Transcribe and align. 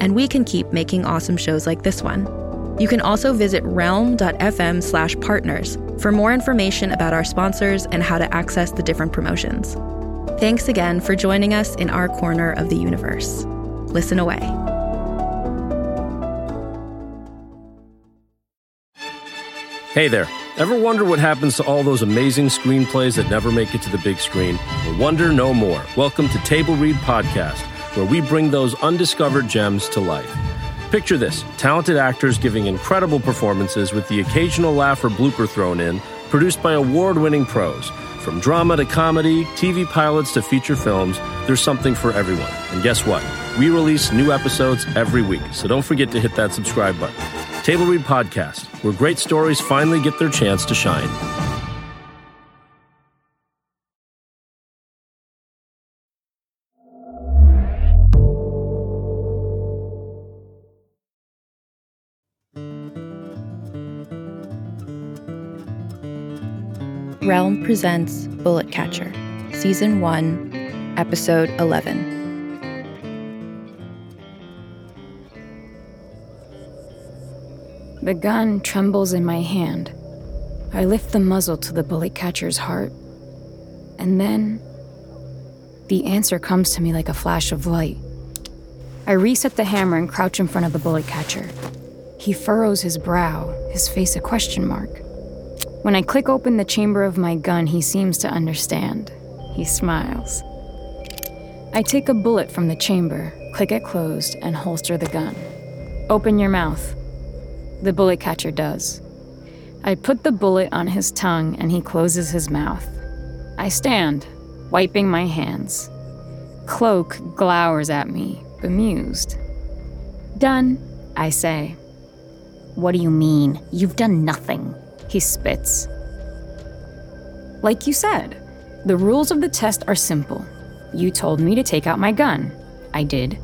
and 0.00 0.14
we 0.14 0.28
can 0.28 0.44
keep 0.44 0.72
making 0.72 1.04
awesome 1.04 1.36
shows 1.36 1.66
like 1.66 1.82
this 1.82 2.02
one. 2.02 2.26
You 2.78 2.88
can 2.88 3.00
also 3.00 3.32
visit 3.32 3.62
realm.fm 3.64 4.82
slash 4.82 5.16
partners 5.20 5.78
for 5.98 6.10
more 6.10 6.32
information 6.32 6.92
about 6.92 7.12
our 7.12 7.24
sponsors 7.24 7.86
and 7.86 8.02
how 8.02 8.18
to 8.18 8.34
access 8.34 8.72
the 8.72 8.82
different 8.82 9.12
promotions. 9.12 9.74
Thanks 10.40 10.68
again 10.68 11.00
for 11.00 11.14
joining 11.14 11.54
us 11.54 11.74
in 11.76 11.90
our 11.90 12.08
corner 12.08 12.52
of 12.52 12.70
the 12.70 12.76
universe. 12.76 13.44
Listen 13.92 14.18
away. 14.18 14.40
Hey 19.92 20.08
there. 20.08 20.28
Ever 20.56 20.78
wonder 20.78 21.04
what 21.04 21.18
happens 21.18 21.56
to 21.56 21.64
all 21.64 21.82
those 21.82 22.02
amazing 22.02 22.46
screenplays 22.46 23.16
that 23.16 23.28
never 23.28 23.50
make 23.50 23.74
it 23.74 23.82
to 23.82 23.90
the 23.90 23.98
big 23.98 24.18
screen? 24.18 24.56
Wonder 24.98 25.32
no 25.32 25.52
more. 25.52 25.84
Welcome 25.96 26.28
to 26.28 26.38
Table 26.38 26.76
Read 26.76 26.94
Podcast, 26.96 27.60
where 27.94 28.06
we 28.06 28.20
bring 28.20 28.50
those 28.50 28.74
undiscovered 28.82 29.48
gems 29.48 29.88
to 29.90 30.00
life. 30.00 30.32
Picture 30.90 31.18
this 31.18 31.44
talented 31.56 31.96
actors 31.96 32.38
giving 32.38 32.66
incredible 32.66 33.18
performances 33.18 33.92
with 33.92 34.06
the 34.08 34.20
occasional 34.20 34.72
laugh 34.72 35.02
or 35.04 35.08
blooper 35.08 35.48
thrown 35.48 35.80
in, 35.80 36.00
produced 36.30 36.62
by 36.62 36.72
award 36.72 37.18
winning 37.18 37.44
pros. 37.44 37.90
From 38.20 38.40
drama 38.40 38.76
to 38.76 38.84
comedy, 38.84 39.44
TV 39.56 39.84
pilots 39.84 40.32
to 40.34 40.42
feature 40.42 40.76
films, 40.76 41.18
there's 41.46 41.60
something 41.60 41.94
for 41.94 42.12
everyone. 42.12 42.50
And 42.70 42.82
guess 42.82 43.04
what? 43.04 43.22
We 43.58 43.68
release 43.70 44.12
new 44.12 44.32
episodes 44.32 44.86
every 44.96 45.22
week, 45.22 45.42
so 45.52 45.68
don't 45.68 45.84
forget 45.84 46.10
to 46.12 46.20
hit 46.20 46.34
that 46.36 46.52
subscribe 46.52 46.98
button. 46.98 47.14
Table 47.64 47.86
Read 47.86 48.02
Podcast, 48.02 48.66
where 48.82 48.92
great 48.92 49.18
stories 49.18 49.60
finally 49.60 50.00
get 50.00 50.18
their 50.18 50.30
chance 50.30 50.64
to 50.66 50.74
shine. 50.74 51.43
Presents 67.74 68.28
Bullet 68.28 68.70
Catcher, 68.70 69.12
Season 69.52 70.00
1, 70.00 70.94
Episode 70.96 71.50
11. 71.58 72.12
The 78.00 78.14
gun 78.14 78.60
trembles 78.60 79.12
in 79.12 79.24
my 79.24 79.40
hand. 79.40 79.92
I 80.72 80.84
lift 80.84 81.10
the 81.10 81.18
muzzle 81.18 81.56
to 81.56 81.72
the 81.72 81.82
bullet 81.82 82.14
catcher's 82.14 82.58
heart. 82.58 82.92
And 83.98 84.20
then, 84.20 84.60
the 85.88 86.04
answer 86.04 86.38
comes 86.38 86.76
to 86.76 86.80
me 86.80 86.92
like 86.92 87.08
a 87.08 87.12
flash 87.12 87.50
of 87.50 87.66
light. 87.66 87.96
I 89.08 89.14
reset 89.14 89.56
the 89.56 89.64
hammer 89.64 89.96
and 89.96 90.08
crouch 90.08 90.38
in 90.38 90.46
front 90.46 90.64
of 90.64 90.72
the 90.72 90.78
bullet 90.78 91.08
catcher. 91.08 91.48
He 92.20 92.32
furrows 92.32 92.82
his 92.82 92.98
brow, 92.98 93.52
his 93.72 93.88
face 93.88 94.14
a 94.14 94.20
question 94.20 94.64
mark. 94.64 95.03
When 95.84 95.94
I 95.94 96.00
click 96.00 96.30
open 96.30 96.56
the 96.56 96.64
chamber 96.64 97.04
of 97.04 97.18
my 97.18 97.36
gun, 97.36 97.66
he 97.66 97.82
seems 97.82 98.16
to 98.18 98.28
understand. 98.28 99.12
He 99.52 99.66
smiles. 99.66 100.42
I 101.74 101.82
take 101.82 102.08
a 102.08 102.14
bullet 102.14 102.50
from 102.50 102.68
the 102.68 102.74
chamber, 102.74 103.34
click 103.52 103.70
it 103.70 103.84
closed, 103.84 104.34
and 104.40 104.56
holster 104.56 104.96
the 104.96 105.08
gun. 105.08 105.36
Open 106.08 106.38
your 106.38 106.48
mouth, 106.48 106.94
the 107.82 107.92
bullet 107.92 108.18
catcher 108.18 108.50
does. 108.50 109.02
I 109.84 109.94
put 109.94 110.22
the 110.22 110.32
bullet 110.32 110.70
on 110.72 110.86
his 110.86 111.12
tongue 111.12 111.54
and 111.60 111.70
he 111.70 111.82
closes 111.82 112.30
his 112.30 112.48
mouth. 112.48 112.88
I 113.58 113.68
stand, 113.68 114.26
wiping 114.70 115.06
my 115.06 115.26
hands. 115.26 115.90
Cloak 116.64 117.18
glowers 117.36 117.90
at 117.90 118.08
me, 118.08 118.42
bemused. 118.62 119.36
Done, 120.38 120.78
I 121.14 121.28
say. 121.28 121.76
What 122.74 122.92
do 122.92 122.98
you 123.02 123.10
mean? 123.10 123.60
You've 123.70 123.96
done 123.96 124.24
nothing. 124.24 124.74
He 125.14 125.20
spits. 125.20 125.86
Like 127.62 127.86
you 127.86 127.92
said, 127.92 128.36
the 128.84 128.96
rules 128.96 129.30
of 129.30 129.40
the 129.40 129.48
test 129.48 129.84
are 129.86 129.94
simple. 129.94 130.44
You 130.92 131.12
told 131.12 131.38
me 131.38 131.54
to 131.54 131.62
take 131.62 131.86
out 131.86 132.00
my 132.00 132.10
gun. 132.10 132.50
I 132.92 133.04
did. 133.04 133.38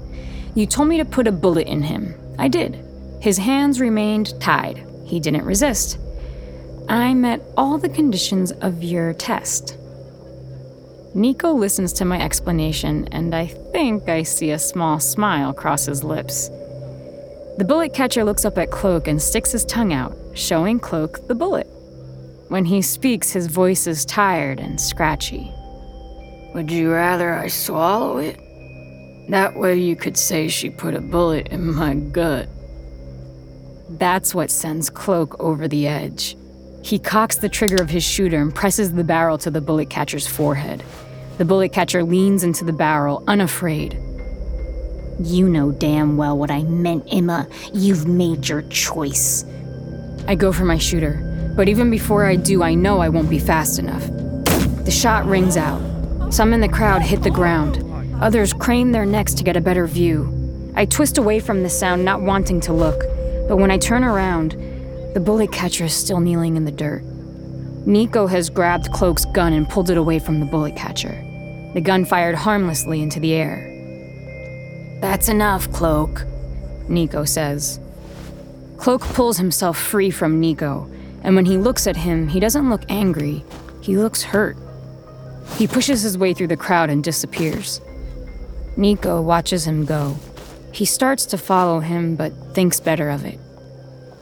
You 0.57 0.67
told 0.67 0.89
me 0.89 0.97
to 0.97 1.05
put 1.05 1.29
a 1.29 1.33
bullet 1.33 1.69
in 1.69 1.81
him. 1.81 2.17
I 2.41 2.49
did. 2.49 2.85
His 3.21 3.39
hands 3.39 3.79
remained 3.79 4.35
tied. 4.41 4.85
He 5.05 5.21
didn't 5.21 5.45
resist. 5.45 5.97
I 6.89 7.15
met 7.15 7.41
all 7.57 7.79
the 7.79 7.89
conditions 7.89 8.51
of 8.51 8.83
your 8.83 9.15
test. 9.15 9.79
Nico 11.15 11.53
listens 11.53 11.93
to 11.93 12.05
my 12.05 12.21
explanation, 12.21 13.07
and 13.13 13.33
I 13.33 13.47
think 13.47 14.09
I 14.09 14.25
see 14.25 14.51
a 14.51 14.59
small 14.59 14.99
smile 14.99 15.53
cross 15.53 15.87
his 15.87 16.03
lips. 16.03 16.49
The 17.59 17.65
bullet 17.65 17.95
catcher 17.95 18.25
looks 18.25 18.45
up 18.45 18.59
at 18.59 18.73
Cloak 18.73 19.07
and 19.07 19.23
sticks 19.23 19.53
his 19.53 19.65
tongue 19.65 19.93
out, 19.93 20.17
showing 20.35 20.79
Cloak 20.81 21.27
the 21.29 21.35
bullet. 21.35 21.67
When 22.49 22.65
he 22.65 22.83
speaks, 22.83 23.31
his 23.31 23.47
voice 23.47 23.87
is 23.87 24.05
tired 24.05 24.59
and 24.59 24.81
scratchy. 24.81 25.53
Would 26.55 26.71
you 26.71 26.93
rather 26.93 27.33
I 27.33 27.49
swallow 27.49 28.19
it? 28.19 28.39
That 29.31 29.55
way 29.57 29.77
you 29.77 29.95
could 29.95 30.17
say 30.17 30.49
she 30.49 30.71
put 30.71 30.95
a 30.95 31.01
bullet 31.01 31.49
in 31.49 31.75
my 31.75 31.95
gut. 31.95 32.49
That's 33.91 34.35
what 34.35 34.51
sends 34.51 34.91
Cloak 34.91 35.39
over 35.39 35.69
the 35.69 35.87
edge. 35.87 36.37
He 36.83 36.99
cocks 36.99 37.37
the 37.37 37.49
trigger 37.49 37.81
of 37.81 37.91
his 37.91 38.03
shooter 38.03 38.41
and 38.41 38.55
presses 38.55 38.93
the 38.93 39.05
barrel 39.05 39.39
to 39.39 39.51
the 39.51 39.61
bullet 39.61 39.91
catcher's 39.91 40.27
forehead. 40.27 40.83
The 41.39 41.45
bullet 41.45 41.73
catcher 41.73 42.03
leans 42.03 42.43
into 42.43 42.65
the 42.65 42.73
barrel, 42.73 43.23
unafraid. 43.29 43.99
You 45.21 45.49
know 45.49 45.71
damn 45.71 46.17
well 46.17 46.37
what 46.37 46.51
I 46.51 46.63
meant, 46.65 47.05
Emma. 47.13 47.47
You've 47.73 48.07
made 48.07 48.49
your 48.49 48.63
choice. 48.63 49.45
I 50.27 50.35
go 50.35 50.53
for 50.53 50.65
my 50.65 50.79
shooter, 50.79 51.53
but 51.57 51.69
even 51.69 51.91
before 51.91 52.27
I 52.27 52.37
do, 52.37 52.63
I 52.63 52.75
know 52.75 53.01
I 53.01 53.09
won't 53.09 53.31
be 53.31 53.39
fast 53.39 53.79
enough. 53.79 54.07
The 54.85 54.91
shot 54.91 55.27
rings 55.27 55.57
out. 55.57 55.81
Some 56.33 56.53
in 56.53 56.61
the 56.61 56.69
crowd 56.69 57.03
hit 57.03 57.23
the 57.23 57.31
ground. 57.31 57.85
Others 58.21 58.53
crane 58.53 58.93
their 58.93 59.07
necks 59.07 59.35
to 59.35 59.45
get 59.45 59.57
a 59.57 59.61
better 59.61 59.87
view. 59.87 60.73
I 60.77 60.85
twist 60.85 61.19
away 61.19 61.41
from 61.41 61.63
the 61.63 61.71
sound, 61.71 62.05
not 62.05 62.23
wanting 62.23 62.61
to 62.63 62.73
look. 62.73 63.03
But 63.49 63.57
when 63.57 63.71
I 63.71 63.79
turn 63.79 64.05
around, 64.05 64.53
the 65.15 65.21
bullet 65.21 65.51
catcher 65.51 65.85
is 65.85 65.93
still 65.93 66.21
kneeling 66.21 66.57
in 66.57 66.65
the 66.65 66.71
dirt. 66.71 67.03
Nico 67.87 68.27
has 68.27 68.49
grabbed 68.49 68.93
Cloak's 68.93 69.25
gun 69.25 69.53
and 69.53 69.69
pulled 69.69 69.91
it 69.91 69.97
away 69.97 70.19
from 70.19 70.39
the 70.39 70.47
bullet 70.47 70.77
catcher. 70.77 71.21
The 71.75 71.81
gun 71.81 72.05
fired 72.05 72.37
harmlessly 72.37 73.03
into 73.03 73.19
the 73.19 73.33
air. 73.33 73.67
That's 75.01 75.29
enough, 75.29 75.73
Cloak, 75.73 76.25
Nico 76.89 77.25
says. 77.25 77.81
Cloak 78.81 79.03
pulls 79.03 79.37
himself 79.37 79.79
free 79.79 80.11
from 80.11 80.41
Nico, 80.41 80.91
and 81.23 81.37
when 81.37 81.45
he 81.45 81.59
looks 81.59 81.87
at 81.87 81.99
him, 81.99 82.29
he 82.29 82.41
doesn't 82.41 82.71
look 82.71 82.83
angry, 82.89 83.45
he 83.83 83.99
looks 83.99 84.23
hurt. 84.23 84.57
He 85.59 85.67
pushes 85.67 86.01
his 86.01 86.17
way 86.17 86.33
through 86.33 86.47
the 86.47 86.57
crowd 86.57 86.89
and 86.89 87.05
disappears. 87.05 87.83
Nico 88.79 89.21
watches 89.21 89.67
him 89.67 89.85
go. 89.85 90.17
He 90.73 90.87
starts 90.87 91.27
to 91.27 91.37
follow 91.37 91.81
him, 91.81 92.17
but 92.17 92.33
thinks 92.55 92.81
better 92.81 93.11
of 93.11 93.27
it. 93.27 93.39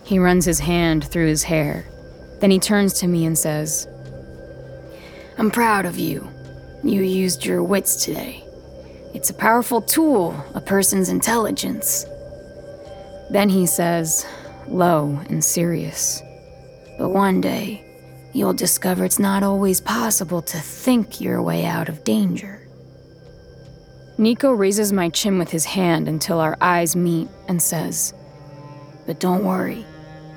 He 0.03 0.19
runs 0.19 0.44
his 0.44 0.59
hand 0.59 1.05
through 1.05 1.29
his 1.29 1.44
hair. 1.44 1.87
Then 2.41 2.50
he 2.50 2.59
turns 2.59 2.94
to 2.94 3.06
me 3.06 3.27
and 3.27 3.38
says, 3.38 3.87
I'm 5.38 5.53
proud 5.53 5.87
of 5.87 6.00
you. 6.00 6.29
You 6.82 7.03
used 7.03 7.44
your 7.44 7.62
wits 7.62 8.05
today. 8.05 8.43
It's 9.15 9.31
a 9.31 9.35
powerful 9.35 9.82
tool, 9.82 10.35
a 10.55 10.61
person's 10.61 11.11
intelligence. 11.11 12.05
Then 13.31 13.49
he 13.50 13.67
says, 13.67 14.27
low 14.70 15.20
and 15.29 15.43
serious, 15.44 16.23
But 16.99 17.11
one 17.11 17.41
day, 17.41 17.85
you'll 18.32 18.55
discover 18.55 19.05
it's 19.05 19.19
not 19.19 19.43
always 19.43 19.81
possible 19.81 20.43
to 20.43 20.59
think 20.59 21.20
your 21.20 21.41
way 21.43 21.65
out 21.65 21.88
of 21.88 22.05
danger. 22.05 22.67
Nico 24.19 24.50
raises 24.50 24.93
my 24.93 25.09
chin 25.09 25.38
with 25.38 25.50
his 25.50 25.65
hand 25.65 26.09
until 26.09 26.41
our 26.41 26.56
eyes 26.61 26.97
meet 26.97 27.29
and 27.47 27.62
says, 27.62 28.12
But 29.06 29.20
don't 29.20 29.44
worry. 29.44 29.87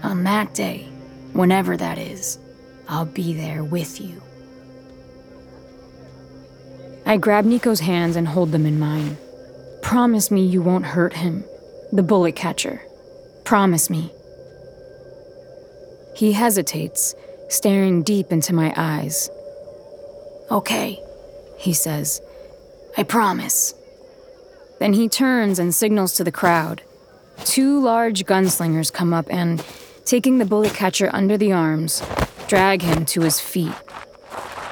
On 0.04 0.24
that 0.24 0.54
day, 0.54 0.88
whenever 1.34 1.78
that 1.78 1.98
is, 1.98 2.38
I'll 2.88 3.06
be 3.06 3.34
there 3.34 3.64
with 3.64 4.00
you. 4.00 4.22
I 7.06 7.18
grab 7.18 7.46
Nico's 7.46 7.80
hands 7.80 8.16
and 8.16 8.28
hold 8.28 8.52
them 8.52 8.66
in 8.66 8.80
mine. 8.80 9.18
Promise 9.82 10.30
me 10.30 10.46
you 10.46 10.62
won't 10.62 10.86
hurt 10.86 11.14
him. 11.14 11.44
The 11.92 12.04
bullet 12.04 12.36
catcher. 12.36 12.82
Promise 13.44 13.90
me. 13.90 14.12
He 16.16 16.34
hesitates, 16.34 17.16
staring 17.50 18.04
deep 18.04 18.32
into 18.32 18.54
my 18.54 18.74
eyes. 18.76 19.30
Okay, 20.50 21.00
he 21.58 21.74
says. 21.74 22.22
I 22.98 23.04
promise. 23.04 23.74
Then 24.80 24.94
he 24.94 25.08
turns 25.08 25.60
and 25.60 25.74
signals 25.74 26.16
to 26.16 26.24
the 26.24 26.32
crowd. 26.32 26.82
Two 27.46 27.80
large 27.80 28.26
gunslingers 28.26 28.92
come 28.92 29.14
up 29.14 29.28
and, 29.30 29.64
taking 30.06 30.38
the 30.38 30.46
bullet 30.46 30.74
catcher 30.74 31.10
under 31.14 31.38
the 31.38 31.52
arms, 31.52 32.04
drag 32.48 32.82
him 32.82 33.06
to 33.06 33.22
his 33.22 33.40
feet. 33.40 33.74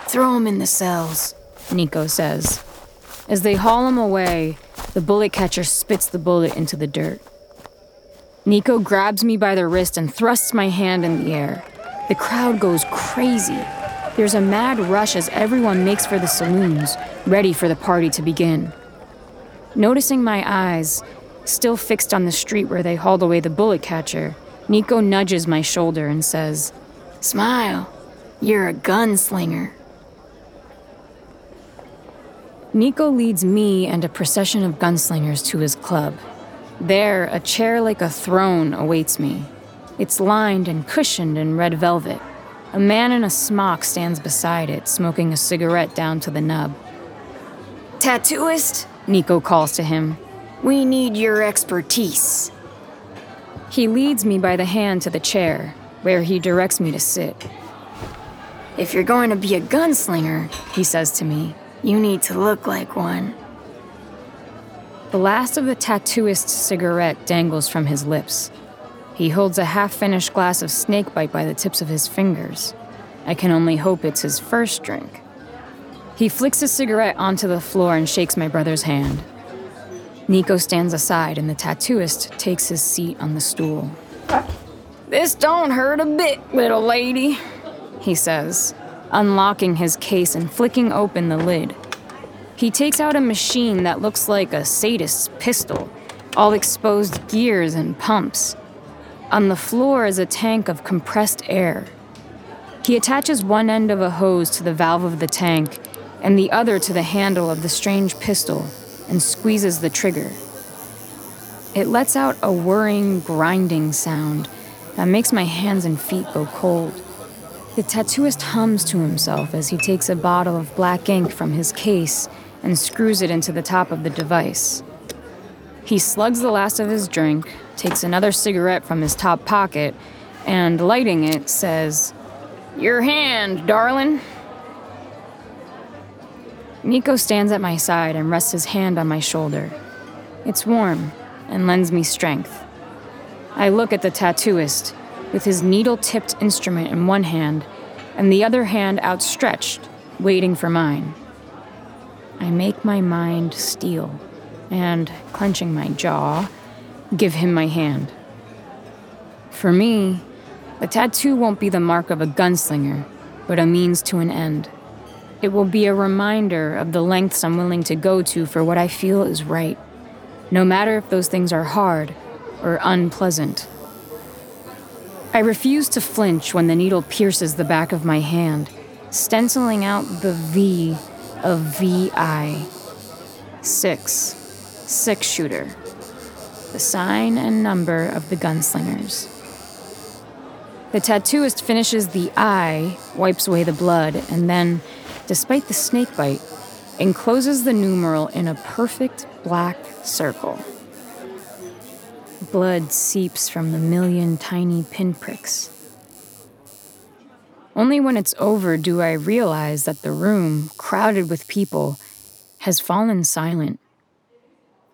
Throw 0.07 0.35
him 0.35 0.47
in 0.47 0.59
the 0.59 0.67
cells, 0.67 1.35
Nico 1.71 2.07
says. 2.07 2.63
As 3.29 3.43
they 3.43 3.55
haul 3.55 3.87
him 3.87 3.97
away, 3.97 4.57
the 4.93 5.01
bullet 5.01 5.31
catcher 5.31 5.63
spits 5.63 6.07
the 6.07 6.19
bullet 6.19 6.57
into 6.57 6.75
the 6.75 6.87
dirt. 6.87 7.21
Nico 8.49 8.79
grabs 8.79 9.23
me 9.23 9.37
by 9.37 9.53
the 9.53 9.67
wrist 9.67 9.95
and 9.95 10.11
thrusts 10.11 10.55
my 10.55 10.69
hand 10.69 11.05
in 11.05 11.23
the 11.23 11.33
air. 11.33 11.63
The 12.07 12.15
crowd 12.15 12.59
goes 12.59 12.83
crazy. 12.89 13.59
There's 14.15 14.33
a 14.33 14.41
mad 14.41 14.79
rush 14.79 15.15
as 15.15 15.29
everyone 15.29 15.85
makes 15.85 16.07
for 16.07 16.17
the 16.17 16.25
saloons, 16.25 16.97
ready 17.27 17.53
for 17.53 17.67
the 17.67 17.75
party 17.75 18.09
to 18.09 18.23
begin. 18.23 18.73
Noticing 19.75 20.23
my 20.23 20.43
eyes, 20.47 21.03
still 21.45 21.77
fixed 21.77 22.11
on 22.11 22.25
the 22.25 22.31
street 22.31 22.65
where 22.65 22.81
they 22.81 22.95
hauled 22.95 23.21
away 23.21 23.39
the 23.39 23.51
bullet 23.51 23.83
catcher, 23.83 24.35
Nico 24.67 24.99
nudges 24.99 25.45
my 25.45 25.61
shoulder 25.61 26.07
and 26.07 26.25
says, 26.25 26.73
Smile. 27.21 27.87
You're 28.41 28.67
a 28.67 28.73
gunslinger. 28.73 29.73
Nico 32.73 33.11
leads 33.11 33.45
me 33.45 33.85
and 33.85 34.03
a 34.03 34.09
procession 34.09 34.63
of 34.63 34.79
gunslingers 34.79 35.45
to 35.45 35.59
his 35.59 35.75
club. 35.75 36.15
There, 36.81 37.25
a 37.25 37.39
chair 37.39 37.81
like 37.81 38.01
a 38.01 38.09
throne 38.09 38.73
awaits 38.73 39.19
me. 39.19 39.43
It's 39.97 40.21
lined 40.21 40.69
and 40.69 40.87
cushioned 40.87 41.37
in 41.37 41.57
red 41.57 41.77
velvet. 41.77 42.21
A 42.71 42.79
man 42.79 43.11
in 43.11 43.23
a 43.23 43.29
smock 43.29 43.83
stands 43.83 44.19
beside 44.19 44.69
it, 44.69 44.87
smoking 44.87 45.33
a 45.33 45.37
cigarette 45.37 45.93
down 45.93 46.19
to 46.21 46.31
the 46.31 46.39
nub. 46.39 46.73
Tattooist, 47.99 48.87
Nico 49.07 49.41
calls 49.41 49.73
to 49.73 49.83
him. 49.83 50.17
We 50.63 50.85
need 50.85 51.17
your 51.17 51.43
expertise. 51.43 52.49
He 53.69 53.87
leads 53.87 54.23
me 54.23 54.39
by 54.39 54.55
the 54.55 54.65
hand 54.65 55.01
to 55.01 55.09
the 55.09 55.19
chair, 55.19 55.75
where 56.01 56.23
he 56.23 56.39
directs 56.39 56.79
me 56.79 56.91
to 56.91 56.99
sit. 56.99 57.35
If 58.77 58.93
you're 58.93 59.03
going 59.03 59.31
to 59.31 59.35
be 59.35 59.55
a 59.55 59.61
gunslinger, 59.61 60.49
he 60.73 60.85
says 60.85 61.11
to 61.13 61.25
me, 61.25 61.55
you 61.83 61.99
need 61.99 62.21
to 62.23 62.39
look 62.39 62.67
like 62.67 62.95
one. 62.95 63.35
The 65.11 65.17
last 65.17 65.57
of 65.57 65.65
the 65.65 65.73
tattooist's 65.73 66.51
cigarette 66.51 67.25
dangles 67.25 67.67
from 67.67 67.87
his 67.87 68.05
lips. 68.05 68.51
He 69.15 69.29
holds 69.29 69.57
a 69.57 69.65
half 69.65 69.91
finished 69.91 70.35
glass 70.35 70.61
of 70.61 70.69
snakebite 70.69 71.31
by 71.31 71.45
the 71.45 71.55
tips 71.55 71.81
of 71.81 71.87
his 71.87 72.07
fingers. 72.07 72.75
I 73.25 73.33
can 73.33 73.49
only 73.49 73.77
hope 73.77 74.05
it's 74.05 74.21
his 74.21 74.37
first 74.39 74.83
drink. 74.83 75.21
He 76.15 76.29
flicks 76.29 76.59
his 76.59 76.71
cigarette 76.71 77.15
onto 77.17 77.47
the 77.47 77.59
floor 77.59 77.95
and 77.95 78.07
shakes 78.07 78.37
my 78.37 78.47
brother's 78.47 78.83
hand. 78.83 79.23
Nico 80.27 80.57
stands 80.57 80.93
aside 80.93 81.39
and 81.39 81.49
the 81.49 81.55
tattooist 81.55 82.37
takes 82.37 82.67
his 82.67 82.83
seat 82.83 83.19
on 83.19 83.33
the 83.33 83.41
stool. 83.41 83.89
This 85.07 85.33
don't 85.33 85.71
hurt 85.71 85.99
a 85.99 86.05
bit, 86.05 86.53
little 86.53 86.83
lady, 86.83 87.39
he 87.99 88.13
says, 88.13 88.75
unlocking 89.09 89.77
his 89.77 89.97
case 89.97 90.35
and 90.35 90.51
flicking 90.51 90.91
open 90.91 91.29
the 91.29 91.37
lid. 91.37 91.75
He 92.59 92.69
takes 92.69 92.99
out 92.99 93.15
a 93.15 93.21
machine 93.21 93.83
that 93.83 94.01
looks 94.01 94.27
like 94.27 94.51
a 94.51 94.65
sadist's 94.65 95.29
pistol, 95.39 95.89
all 96.35 96.51
exposed 96.51 97.25
gears 97.29 97.73
and 97.73 97.97
pumps. 97.97 98.57
On 99.31 99.47
the 99.47 99.55
floor 99.55 100.05
is 100.05 100.19
a 100.19 100.25
tank 100.25 100.67
of 100.67 100.83
compressed 100.83 101.41
air. 101.47 101.85
He 102.85 102.97
attaches 102.97 103.45
one 103.45 103.69
end 103.69 103.91
of 103.91 104.01
a 104.01 104.09
hose 104.09 104.49
to 104.57 104.63
the 104.63 104.73
valve 104.73 105.05
of 105.05 105.21
the 105.21 105.27
tank 105.27 105.79
and 106.21 106.37
the 106.37 106.51
other 106.51 106.79
to 106.79 106.91
the 106.91 107.03
handle 107.03 107.49
of 107.49 107.61
the 107.61 107.69
strange 107.69 108.19
pistol 108.19 108.67
and 109.07 109.23
squeezes 109.23 109.79
the 109.79 109.89
trigger. 109.89 110.29
It 111.73 111.87
lets 111.87 112.17
out 112.17 112.35
a 112.43 112.51
whirring, 112.51 113.21
grinding 113.21 113.93
sound 113.93 114.49
that 114.97 115.05
makes 115.05 115.31
my 115.31 115.45
hands 115.45 115.85
and 115.85 115.97
feet 115.97 116.25
go 116.33 116.45
cold. 116.47 116.91
The 117.77 117.83
tattooist 117.83 118.41
hums 118.41 118.83
to 118.85 118.99
himself 118.99 119.53
as 119.53 119.69
he 119.69 119.77
takes 119.77 120.09
a 120.09 120.15
bottle 120.17 120.57
of 120.57 120.75
black 120.75 121.07
ink 121.07 121.31
from 121.31 121.53
his 121.53 121.71
case 121.71 122.27
and 122.63 122.77
screws 122.77 123.21
it 123.21 123.31
into 123.31 123.51
the 123.51 123.61
top 123.61 123.91
of 123.91 124.03
the 124.03 124.09
device. 124.09 124.83
He 125.85 125.97
slugs 125.97 126.39
the 126.39 126.51
last 126.51 126.79
of 126.79 126.89
his 126.89 127.07
drink, 127.07 127.51
takes 127.75 128.03
another 128.03 128.31
cigarette 128.31 128.85
from 128.85 129.01
his 129.01 129.15
top 129.15 129.45
pocket, 129.45 129.95
and 130.45 130.79
lighting 130.79 131.23
it, 131.23 131.49
says, 131.49 132.13
Your 132.77 133.01
hand, 133.01 133.67
darling. 133.67 134.19
Nico 136.83 137.15
stands 137.15 137.51
at 137.51 137.61
my 137.61 137.75
side 137.75 138.15
and 138.15 138.29
rests 138.29 138.51
his 138.51 138.65
hand 138.65 138.97
on 138.97 139.07
my 139.07 139.19
shoulder. 139.19 139.71
It's 140.45 140.65
warm 140.65 141.11
and 141.47 141.67
lends 141.67 141.91
me 141.91 142.03
strength. 142.03 142.63
I 143.55 143.69
look 143.69 143.91
at 143.91 144.01
the 144.01 144.11
tattooist, 144.11 144.93
with 145.33 145.43
his 145.43 145.61
needle 145.61 145.97
tipped 145.97 146.35
instrument 146.41 146.89
in 146.89 147.07
one 147.07 147.23
hand 147.23 147.65
and 148.15 148.31
the 148.31 148.43
other 148.43 148.65
hand 148.65 148.99
outstretched, 148.99 149.79
waiting 150.19 150.53
for 150.53 150.69
mine. 150.69 151.13
I 152.39 152.49
make 152.49 152.85
my 152.85 153.01
mind 153.01 153.53
steel 153.53 154.19
and, 154.71 155.11
clenching 155.33 155.73
my 155.73 155.89
jaw, 155.89 156.49
give 157.15 157.33
him 157.33 157.53
my 157.53 157.67
hand. 157.67 158.11
For 159.51 159.71
me, 159.71 160.21
the 160.79 160.87
tattoo 160.87 161.35
won't 161.35 161.59
be 161.59 161.69
the 161.69 161.79
mark 161.79 162.09
of 162.09 162.21
a 162.21 162.27
gunslinger, 162.27 163.05
but 163.47 163.59
a 163.59 163.65
means 163.65 164.01
to 164.03 164.19
an 164.19 164.31
end. 164.31 164.69
It 165.41 165.49
will 165.49 165.65
be 165.65 165.85
a 165.85 165.93
reminder 165.93 166.75
of 166.75 166.91
the 166.91 167.01
lengths 167.01 167.43
I'm 167.43 167.57
willing 167.57 167.83
to 167.83 167.95
go 167.95 168.21
to 168.21 168.45
for 168.45 168.63
what 168.63 168.77
I 168.77 168.87
feel 168.87 169.23
is 169.23 169.43
right, 169.43 169.77
no 170.51 170.63
matter 170.63 170.97
if 170.97 171.09
those 171.09 171.27
things 171.27 171.51
are 171.51 171.63
hard 171.63 172.13
or 172.61 172.79
unpleasant. 172.81 173.67
I 175.33 175.39
refuse 175.39 175.89
to 175.89 176.01
flinch 176.01 176.53
when 176.53 176.67
the 176.67 176.75
needle 176.75 177.03
pierces 177.03 177.55
the 177.55 177.63
back 177.63 177.91
of 177.91 178.05
my 178.05 178.19
hand, 178.19 178.69
stenciling 179.11 179.85
out 179.85 180.03
the 180.21 180.33
V 180.33 180.97
of 181.43 181.79
VI. 181.79 182.65
Six. 183.61 184.11
Six 184.11 185.27
shooter. 185.27 185.67
The 186.71 186.79
sign 186.79 187.37
and 187.37 187.63
number 187.63 188.05
of 188.05 188.29
the 188.29 188.35
gunslingers. 188.35 189.35
The 190.91 190.99
tattooist 190.99 191.61
finishes 191.61 192.09
the 192.09 192.31
I, 192.35 192.97
wipes 193.15 193.47
away 193.47 193.63
the 193.63 193.73
blood, 193.73 194.15
and 194.31 194.49
then, 194.49 194.81
despite 195.27 195.67
the 195.67 195.73
snakebite, 195.73 196.41
encloses 196.99 197.63
the 197.63 197.73
numeral 197.73 198.27
in 198.27 198.47
a 198.47 198.55
perfect 198.55 199.27
black 199.43 199.77
circle. 200.03 200.59
Blood 202.51 202.91
seeps 202.91 203.49
from 203.49 203.71
the 203.71 203.77
million 203.77 204.37
tiny 204.37 204.83
pinpricks. 204.83 205.69
Only 207.75 207.99
when 207.99 208.17
it's 208.17 208.35
over 208.39 208.77
do 208.77 209.01
I 209.01 209.13
realize 209.13 209.85
that 209.85 210.01
the 210.01 210.11
room, 210.11 210.69
crowded 210.77 211.29
with 211.29 211.47
people, 211.47 211.99
has 212.59 212.79
fallen 212.79 213.23
silent. 213.23 213.79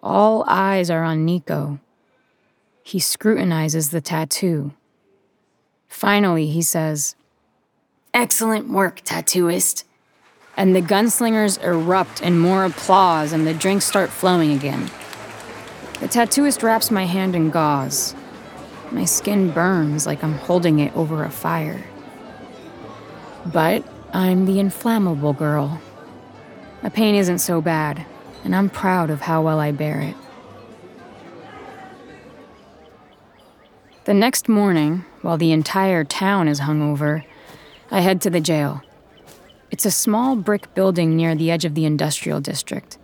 All 0.03 0.44
eyes 0.48 0.89
are 0.91 1.03
on 1.03 1.25
Nico. 1.25 1.79
He 2.84 3.00
scrutinizes 3.00 3.89
the 3.89 4.01
tattoo. 4.01 4.74
Finally, 5.88 6.48
he 6.48 6.62
says, 6.62 7.15
Excellent 8.13 8.70
work, 8.70 9.01
tattooist. 9.01 9.84
And 10.55 10.75
the 10.75 10.82
gunslingers 10.82 11.62
erupt 11.63 12.22
in 12.22 12.38
more 12.38 12.63
applause 12.63 13.34
and 13.34 13.48
the 13.48 13.53
drinks 13.53 13.86
start 13.86 14.10
flowing 14.10 14.51
again. 14.51 14.91
The 16.00 16.08
tattooist 16.08 16.62
wraps 16.62 16.91
my 16.91 17.05
hand 17.05 17.36
in 17.36 17.50
gauze. 17.50 18.15
My 18.91 19.05
skin 19.05 19.51
burns 19.51 20.05
like 20.05 20.24
I'm 20.24 20.34
holding 20.34 20.79
it 20.79 20.96
over 20.96 21.24
a 21.24 21.29
fire. 21.29 21.84
But 23.45 23.83
I'm 24.11 24.45
the 24.45 24.59
inflammable 24.59 25.33
girl. 25.33 25.79
The 26.81 26.89
pain 26.89 27.15
isn't 27.15 27.39
so 27.39 27.61
bad, 27.61 28.05
and 28.43 28.55
I'm 28.55 28.69
proud 28.69 29.09
of 29.09 29.21
how 29.21 29.41
well 29.41 29.59
I 29.59 29.71
bear 29.71 30.01
it. 30.01 30.15
The 34.05 34.13
next 34.13 34.47
morning, 34.47 35.03
while 35.21 35.37
the 35.37 35.51
entire 35.51 36.03
town 36.03 36.47
is 36.47 36.61
hungover, 36.61 37.23
I 37.91 38.01
head 38.01 38.21
to 38.21 38.29
the 38.29 38.39
jail. 38.39 38.81
It's 39.71 39.85
a 39.85 39.91
small 39.91 40.35
brick 40.35 40.73
building 40.73 41.15
near 41.15 41.35
the 41.35 41.51
edge 41.51 41.65
of 41.65 41.75
the 41.75 41.85
industrial 41.85 42.39
district. 42.39 42.97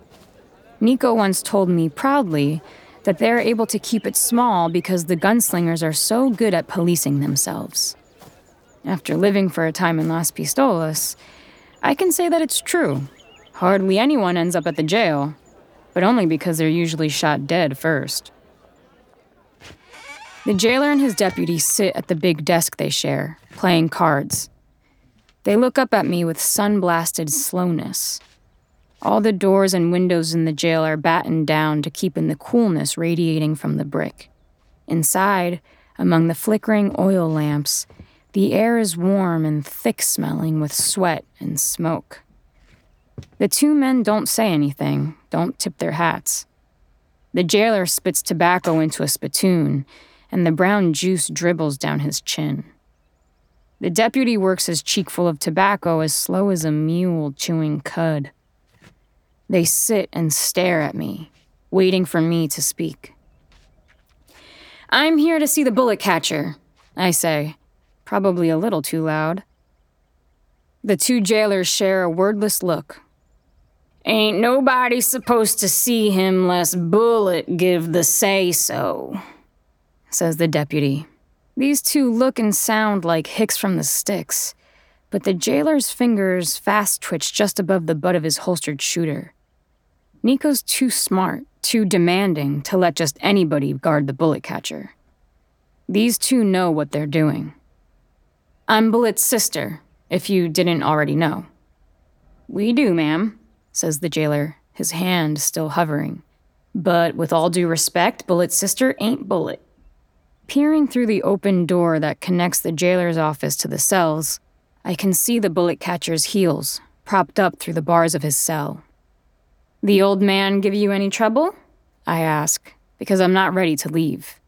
Nico 0.80 1.14
once 1.14 1.42
told 1.42 1.70
me 1.70 1.90
proudly 1.90 2.62
that 3.04 3.18
they're 3.18 3.40
able 3.40 3.66
to 3.66 3.80
keep 3.80 4.06
it 4.06 4.16
small 4.16 4.70
because 4.70 5.06
the 5.06 5.16
gunslingers 5.16 5.84
are 5.84 5.94
so 5.94 6.30
good 6.30 6.54
at 6.54 6.68
policing 6.68 7.20
themselves. 7.20 7.96
After 8.84 9.16
living 9.16 9.50
for 9.50 9.66
a 9.66 9.72
time 9.72 10.00
in 10.00 10.10
Las 10.10 10.32
Pistolas, 10.32 11.16
I 11.84 11.94
can 11.94 12.12
say 12.12 12.30
that 12.30 12.42
it's 12.42 12.62
true. 12.62 13.04
Hardly 13.54 14.00
anyone 14.00 14.38
ends 14.38 14.56
up 14.56 14.66
at 14.66 14.76
the 14.76 14.84
jail, 14.84 15.36
but 15.94 16.04
only 16.04 16.26
because 16.26 16.58
they're 16.58 16.68
usually 16.68 17.10
shot 17.10 17.46
dead 17.46 17.78
first. 17.78 18.32
The 20.46 20.56
jailer 20.56 20.90
and 20.90 21.00
his 21.00 21.14
deputy 21.14 21.60
sit 21.60 21.96
at 21.96 22.08
the 22.08 22.16
big 22.16 22.44
desk 22.44 22.78
they 22.78 22.90
share, 22.90 23.38
playing 23.52 23.90
cards. 23.90 24.50
They 25.44 25.56
look 25.56 25.78
up 25.78 25.94
at 25.94 26.08
me 26.08 26.26
with 26.26 26.40
sun 26.40 26.80
blasted 26.80 27.32
slowness. 27.32 28.20
All 29.04 29.22
the 29.22 29.32
doors 29.32 29.74
and 29.74 29.92
windows 29.92 30.34
in 30.34 30.46
the 30.46 30.52
jail 30.52 30.84
are 30.84 30.98
battened 30.98 31.46
down 31.46 31.82
to 31.84 31.92
keep 31.92 32.18
in 32.18 32.28
the 32.28 32.36
coolness 32.36 32.98
radiating 32.98 33.56
from 33.56 33.78
the 33.78 33.86
brick. 33.86 34.30
Inside, 34.88 35.62
among 35.98 36.28
the 36.28 36.36
flickering 36.36 36.96
oil 36.98 37.30
lamps, 37.30 37.86
the 38.34 38.54
air 38.54 38.78
is 38.78 38.96
warm 38.96 39.46
and 39.46 39.66
thick 39.66 40.02
smelling 40.02 40.62
with 40.62 40.74
sweat 40.74 41.26
and 41.40 41.60
smoke. 41.60 42.22
The 43.40 43.48
two 43.48 43.74
men 43.74 44.04
don't 44.04 44.30
say 44.30 44.52
anything, 44.52 45.16
don't 45.30 45.60
tip 45.60 45.78
their 45.78 45.94
hats. 45.94 46.46
The 47.34 47.44
jailer 47.44 47.86
spits 47.86 48.22
tobacco 48.22 48.80
into 48.80 49.04
a 49.04 49.08
spittoon, 49.08 49.86
and 50.32 50.46
the 50.46 50.52
brown 50.52 50.94
juice 50.94 51.28
dribbles 51.28 51.78
down 51.78 52.00
his 52.00 52.22
chin. 52.22 52.64
The 53.80 53.90
deputy 53.90 54.38
works 54.38 54.68
his 54.68 54.84
cheekful 54.84 55.28
of 55.28 55.40
tobacco 55.40 56.02
as 56.02 56.14
slow 56.14 56.50
as 56.50 56.64
a 56.64 56.72
mule 56.72 57.34
chewing 57.34 57.82
cud. 57.82 58.32
They 59.50 59.66
sit 59.66 60.08
and 60.14 60.32
stare 60.32 60.82
at 60.82 60.96
me, 60.96 61.32
waiting 61.72 62.06
for 62.06 62.22
me 62.22 62.48
to 62.50 62.62
speak. 62.62 63.14
I'm 64.90 65.18
here 65.18 65.40
to 65.40 65.48
see 65.48 65.64
the 65.64 65.72
bullet 65.72 66.00
catcher, 66.00 66.58
I 66.96 67.12
say, 67.12 67.56
probably 68.12 68.50
a 68.50 68.58
little 68.58 68.82
too 68.82 69.02
loud. 69.02 69.42
The 70.84 70.98
two 70.98 71.22
jailers 71.22 71.70
share 71.70 72.04
a 72.04 72.10
wordless 72.10 72.62
look. 72.62 73.00
Ain't 74.04 74.38
nobody 74.38 75.00
supposed 75.00 75.60
to 75.60 75.70
see 75.70 76.10
him 76.10 76.46
less 76.46 76.76
Bullet 76.76 77.56
give 77.56 77.94
the 77.94 78.04
say 78.04 78.52
so, 78.52 79.18
says 80.10 80.36
the 80.36 80.50
deputy, 80.50 81.06
these 81.56 81.82
two 81.82 82.12
look 82.12 82.38
and 82.38 82.54
sound 82.54 83.06
like 83.06 83.28
Hicks 83.28 83.56
from 83.56 83.78
the 83.78 83.84
Sticks, 83.86 84.56
but 85.10 85.24
the 85.24 85.34
jailer's 85.34 85.90
fingers 85.90 86.58
fast 86.58 87.02
twitch 87.02 87.32
just 87.32 87.62
above 87.62 87.86
the 87.86 87.96
butt 87.96 88.18
of 88.18 88.24
his 88.24 88.40
holstered 88.40 88.82
shooter. 88.82 89.34
Nico's 90.22 90.62
too 90.62 90.90
smart, 90.90 91.44
too 91.62 91.86
demanding 91.86 92.62
to 92.64 92.78
let 92.78 92.98
just 92.98 93.18
anybody 93.22 93.72
guard 93.72 94.08
the 94.08 94.20
bullet 94.22 94.44
catcher. 94.44 94.96
These 95.88 96.18
two 96.18 96.44
know 96.44 96.70
what 96.70 96.92
they're 96.92 97.08
doing. 97.08 97.54
I'm 98.68 98.92
Bullet's 98.92 99.24
sister, 99.24 99.82
if 100.10 100.30
you 100.30 100.48
didn't 100.48 100.84
already 100.84 101.16
know. 101.16 101.46
We 102.48 102.74
do, 102.74 102.94
ma'am, 102.94 103.40
says 103.72 104.00
the 104.00 104.10
jailer, 104.10 104.58
his 104.74 104.92
hand 104.92 105.40
still 105.40 105.70
hovering. 105.70 106.24
But 106.74 107.16
with 107.16 107.34
all 107.34 107.50
due 107.50 107.68
respect, 107.68 108.28
Bullet's 108.28 108.56
sister 108.56 108.96
ain't 109.00 109.28
Bullet. 109.28 109.62
Peering 110.48 110.88
through 110.88 111.08
the 111.08 111.24
open 111.24 111.66
door 111.66 112.00
that 112.00 112.22
connects 112.22 112.60
the 112.60 112.72
jailer's 112.72 113.18
office 113.18 113.56
to 113.58 113.68
the 113.68 113.78
cells, 113.78 114.40
I 114.84 114.96
can 114.96 115.14
see 115.14 115.40
the 115.40 115.50
bullet 115.50 115.80
catcher's 115.80 116.26
heels 116.26 116.82
propped 117.06 117.40
up 117.40 117.60
through 117.60 117.74
the 117.76 117.82
bars 117.82 118.16
of 118.16 118.24
his 118.24 118.38
cell. 118.38 118.84
The 119.82 120.02
old 120.02 120.22
man 120.22 120.60
give 120.60 120.74
you 120.74 120.92
any 120.92 121.10
trouble? 121.10 121.56
I 122.06 122.20
ask, 122.20 122.74
because 122.98 123.22
I'm 123.22 123.34
not 123.34 123.54
ready 123.54 123.76
to 123.78 123.90
leave. 123.90 124.41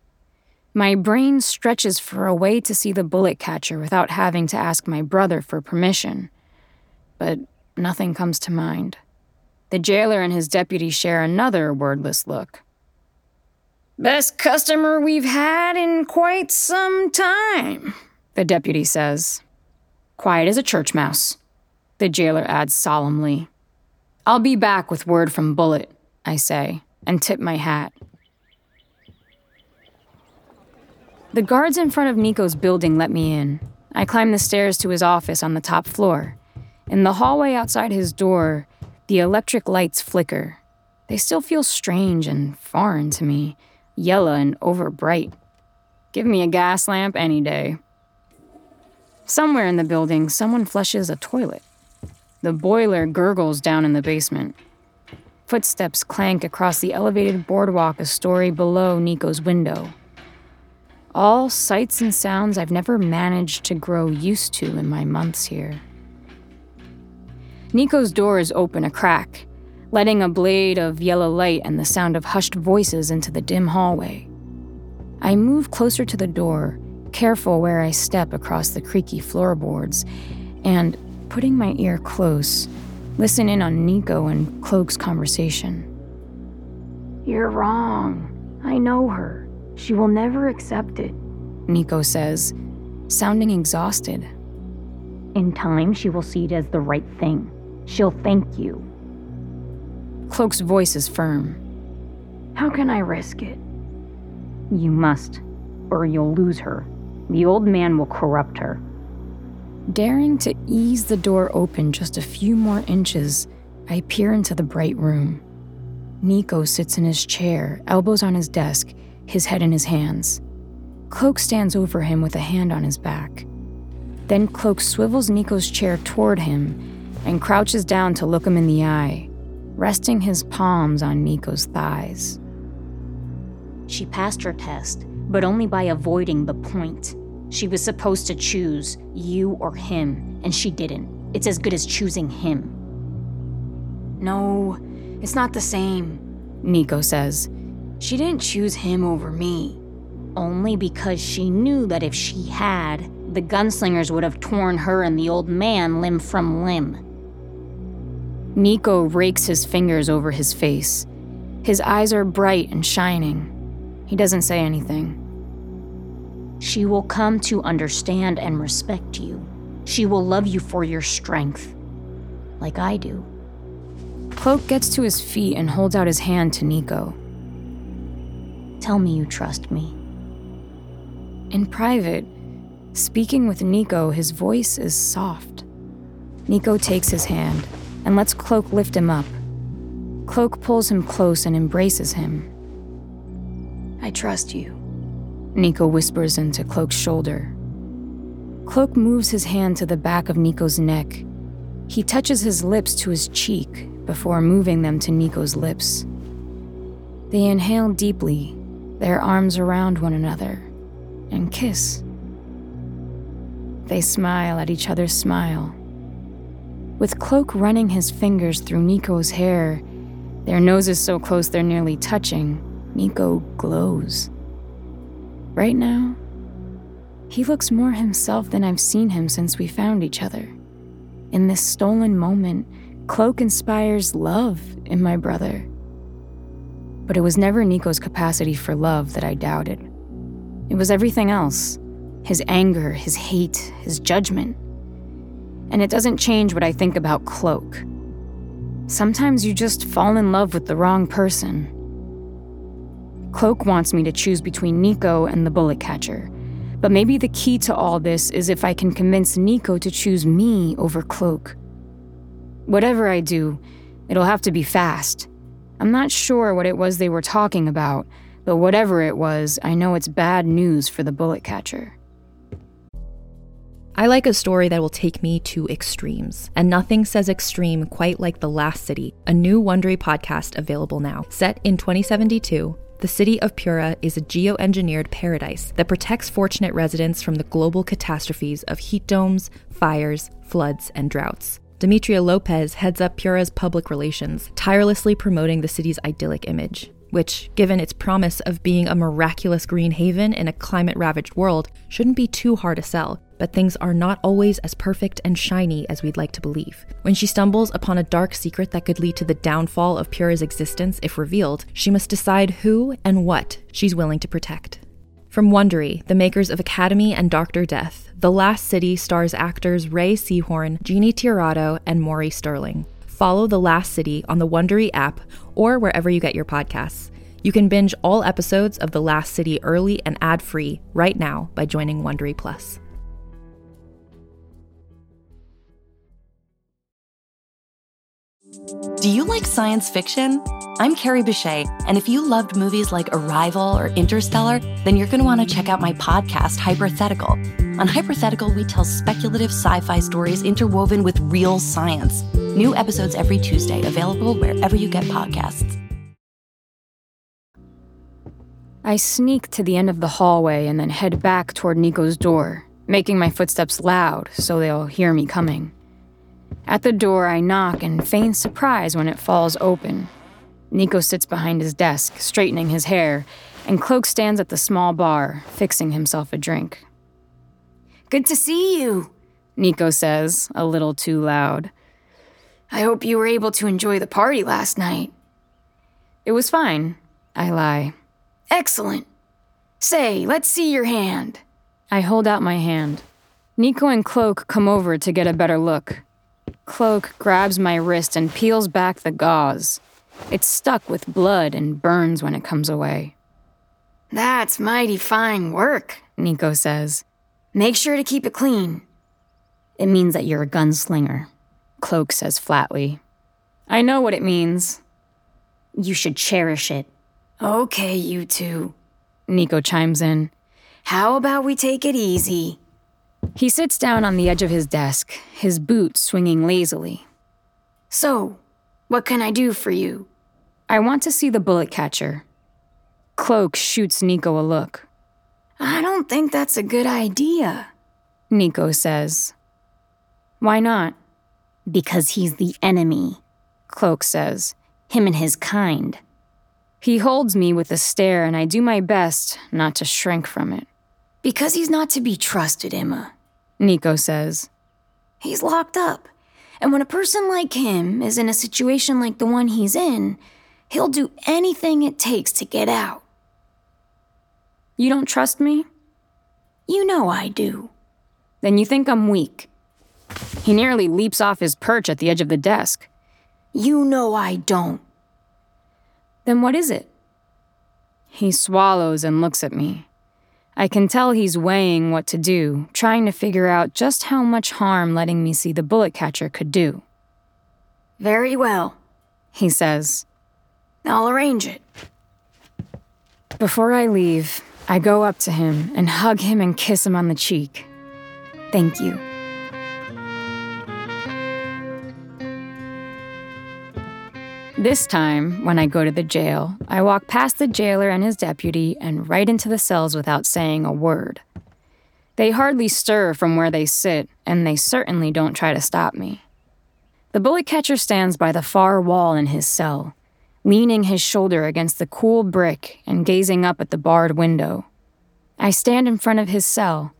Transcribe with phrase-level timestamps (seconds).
[0.74, 4.88] My brain stretches for a way to see the bullet catcher without having to ask
[4.88, 6.32] my brother for permission.
[7.20, 7.40] But
[7.78, 8.98] nothing comes to mind.
[9.70, 12.62] The jailer and his deputy share another wordless look.
[14.00, 17.94] Best customer we've had in quite some time,
[18.34, 19.42] the deputy says.
[20.18, 21.38] Quiet as a church mouse,
[22.00, 23.48] the jailer adds solemnly.
[24.26, 25.92] I'll be back with word from Bullet,
[26.26, 27.94] I say, and tip my hat.
[31.34, 33.60] The guards in front of Nico's building let me in.
[33.96, 36.38] I climb the stairs to his office on the top floor.
[36.88, 38.68] In the hallway outside his door,
[39.08, 40.60] the electric lights flicker.
[41.08, 43.58] They still feel strange and foreign to me
[43.96, 45.34] yellow and over bright.
[46.12, 47.78] Give me a gas lamp any day.
[49.26, 51.64] Somewhere in the building, someone flushes a toilet.
[52.44, 54.56] The boiler gurgles down in the basement.
[55.48, 59.94] Footsteps clank across the elevated boardwalk a story below Nico's window.
[61.16, 65.80] All sights and sounds I've never managed to grow used to in my months here.
[67.72, 69.46] Nico's door is open a crack,
[69.92, 73.68] letting a blade of yellow light and the sound of hushed voices into the dim
[73.68, 74.28] hallway.
[75.22, 76.80] I move closer to the door,
[77.12, 80.06] careful where I step across the creaky floorboards,
[80.66, 80.98] and,
[81.30, 82.68] putting my ear close,
[83.20, 85.90] listen in on Nico and Cloak's conversation.
[87.24, 88.62] You're wrong.
[88.64, 89.43] I know her.
[89.76, 91.14] She will never accept it,
[91.68, 92.54] Nico says,
[93.08, 94.24] sounding exhausted.
[95.36, 97.50] In time, she will see it as the right thing.
[97.86, 98.82] She'll thank you.
[100.30, 101.60] Cloak's voice is firm.
[102.56, 103.58] How can I risk it?
[104.72, 105.42] You must,
[105.90, 106.86] or you'll lose her.
[107.30, 108.80] The old man will corrupt her.
[109.92, 113.48] Daring to ease the door open just a few more inches,
[113.90, 115.42] I peer into the bright room.
[116.22, 118.94] Nico sits in his chair, elbows on his desk,
[119.26, 120.42] his head in his hands.
[121.10, 123.46] Cloak stands over him with a hand on his back.
[124.28, 128.84] Then Cloak swivels Nico's chair toward him and crouches down to look him in the
[128.84, 129.30] eye
[129.76, 132.40] resting his palms on Nico's thighs.
[133.88, 137.16] She passed her test, but only by avoiding the point.
[137.50, 141.10] She was supposed to choose you or him, and she didn't.
[141.34, 142.70] It's as good as choosing him.
[144.20, 144.78] No,
[145.22, 146.20] it's not the same,
[146.62, 147.50] Nico says.
[148.04, 149.80] She didn't choose him over me.
[150.36, 153.00] Only because she knew that if she had,
[153.34, 156.98] the gunslingers would have torn her and the old man limb from limb.
[158.58, 161.08] Nico rakes his fingers over his face.
[161.64, 164.04] His eyes are bright and shining.
[164.06, 166.58] He doesn't say anything.
[166.60, 169.42] She will come to understand and respect you.
[169.86, 171.74] She will love you for your strength,
[172.60, 173.24] like I do.
[174.32, 177.16] Cloak gets to his feet and holds out his hand to Nico.
[178.84, 179.96] Tell me you trust me.
[181.52, 182.26] In private,
[182.92, 185.64] speaking with Nico, his voice is soft.
[186.50, 187.66] Nico takes his hand
[188.04, 189.24] and lets Cloak lift him up.
[190.26, 192.44] Cloak pulls him close and embraces him.
[194.02, 194.74] I trust you.
[195.56, 197.56] Nico whispers into Cloak's shoulder.
[198.66, 201.24] Cloak moves his hand to the back of Nico's neck.
[201.88, 206.06] He touches his lips to his cheek before moving them to Nico's lips.
[207.30, 208.58] They inhale deeply,
[209.04, 210.64] their arms around one another,
[211.30, 212.02] and kiss.
[213.88, 215.76] They smile at each other's smile.
[217.00, 219.82] With Cloak running his fingers through Nico's hair,
[220.46, 222.64] their noses so close they're nearly touching,
[222.96, 224.30] Nico glows.
[225.54, 226.16] Right now,
[227.28, 230.48] he looks more himself than I've seen him since we found each other.
[231.34, 232.66] In this stolen moment,
[233.08, 235.68] Cloak inspires love in my brother.
[237.06, 239.80] But it was never Nico's capacity for love that I doubted.
[240.70, 241.78] It was everything else
[242.24, 244.56] his anger, his hate, his judgment.
[245.72, 247.84] And it doesn't change what I think about Cloak.
[248.88, 251.68] Sometimes you just fall in love with the wrong person.
[253.34, 256.30] Cloak wants me to choose between Nico and the bullet catcher.
[256.80, 260.26] But maybe the key to all this is if I can convince Nico to choose
[260.26, 261.56] me over Cloak.
[262.66, 263.60] Whatever I do,
[264.10, 265.28] it'll have to be fast.
[265.84, 268.08] I'm not sure what it was they were talking about,
[268.46, 271.94] but whatever it was, I know it's bad news for the bullet catcher.
[273.94, 278.22] I like a story that will take me to extremes, and nothing says extreme quite
[278.22, 281.26] like The Last City, a new Wondery podcast available now.
[281.28, 287.22] Set in 2072, the city of Pura is a geoengineered paradise that protects fortunate residents
[287.22, 291.60] from the global catastrophes of heat domes, fires, floods, and droughts.
[291.84, 297.82] Demetria Lopez heads up Pura's public relations, tirelessly promoting the city's idyllic image, which, given
[297.82, 302.26] its promise of being a miraculous green haven in a climate ravaged world, shouldn't be
[302.26, 303.22] too hard to sell.
[303.38, 306.86] But things are not always as perfect and shiny as we'd like to believe.
[307.02, 310.42] When she stumbles upon a dark secret that could lead to the downfall of Pura's
[310.42, 314.80] existence if revealed, she must decide who and what she's willing to protect.
[315.34, 317.66] From Wondery, the makers of Academy and Dr.
[317.66, 322.86] Death, The Last City stars actors Rhea Seehorn, Jeannie Tirado, and Maury Sterling.
[323.08, 325.22] Follow The Last City on the Wondery app
[325.56, 327.10] or wherever you get your podcasts.
[327.42, 331.66] You can binge all episodes of The Last City early and ad-free right now by
[331.66, 332.80] joining Wondery Plus.
[338.54, 340.40] Do you like science fiction?
[340.78, 345.22] I'm Carrie Bechet, and if you loved movies like Arrival or Interstellar, then you're going
[345.22, 347.32] to want to check out my podcast, Hypothetical.
[347.80, 352.22] On Hypothetical, we tell speculative sci fi stories interwoven with real science.
[352.36, 355.80] New episodes every Tuesday, available wherever you get podcasts.
[358.84, 362.68] I sneak to the end of the hallway and then head back toward Nico's door,
[362.86, 365.72] making my footsteps loud so they'll hear me coming.
[366.68, 370.08] At the door, I knock and feign surprise when it falls open.
[370.72, 373.26] Nico sits behind his desk, straightening his hair,
[373.68, 376.86] and Cloak stands at the small bar, fixing himself a drink.
[378.10, 379.12] Good to see you,
[379.56, 381.72] Nico says, a little too loud.
[382.72, 385.14] I hope you were able to enjoy the party last night.
[386.26, 386.96] It was fine,
[387.36, 387.94] I lie.
[388.50, 389.06] Excellent.
[389.80, 391.40] Say, let's see your hand.
[391.92, 393.04] I hold out my hand.
[393.58, 396.02] Nico and Cloak come over to get a better look.
[396.66, 399.80] Cloak grabs my wrist and peels back the gauze.
[400.32, 403.16] It's stuck with blood and burns when it comes away.
[404.12, 407.04] That's mighty fine work, Nico says.
[407.54, 408.82] Make sure to keep it clean.
[409.78, 411.28] It means that you're a gunslinger,
[411.82, 413.00] Cloak says flatly.
[413.68, 414.82] I know what it means.
[415.76, 416.86] You should cherish it.
[417.42, 418.74] Okay, you two.
[419.28, 420.30] Nico chimes in.
[420.84, 422.60] How about we take it easy?
[423.36, 427.08] He sits down on the edge of his desk, his boot swinging lazily.
[427.90, 428.38] So,
[428.88, 430.08] what can I do for you?
[430.70, 432.24] I want to see the bullet catcher.
[433.16, 434.88] Cloak shoots Nico a look.
[435.60, 437.68] I don't think that's a good idea,
[438.30, 439.34] Nico says.
[440.40, 440.94] Why not?
[441.70, 443.18] Because he's the enemy,
[443.68, 444.56] Cloak says.
[444.90, 445.98] Him and his kind.
[446.80, 450.52] He holds me with a stare, and I do my best not to shrink from
[450.52, 450.68] it.
[451.24, 453.14] Because he's not to be trusted, Emma,
[453.58, 454.50] Nico says.
[455.20, 456.10] He's locked up.
[456.60, 460.18] And when a person like him is in a situation like the one he's in,
[460.70, 463.04] he'll do anything it takes to get out.
[464.76, 465.66] You don't trust me?
[466.68, 467.70] You know I do.
[468.42, 469.50] Then you think I'm weak.
[470.44, 472.90] He nearly leaps off his perch at the edge of the desk.
[473.54, 474.82] You know I don't.
[476.26, 476.90] Then what is it?
[478.08, 479.88] He swallows and looks at me.
[480.56, 484.52] I can tell he's weighing what to do, trying to figure out just how much
[484.52, 486.84] harm letting me see the bullet catcher could do.
[488.00, 488.76] Very well,
[489.32, 490.06] he says.
[490.86, 491.62] I'll arrange it.
[493.40, 497.08] Before I leave, I go up to him and hug him and kiss him on
[497.08, 497.66] the cheek.
[498.52, 499.13] Thank you.
[504.64, 508.16] This time, when I go to the jail, I walk past the jailer and his
[508.16, 511.20] deputy and right into the cells without saying a word.
[512.16, 516.24] They hardly stir from where they sit, and they certainly don't try to stop me.
[517.12, 519.96] The bullet catcher stands by the far wall in his cell,
[520.46, 524.66] leaning his shoulder against the cool brick and gazing up at the barred window.
[525.38, 526.94] I stand in front of his cell,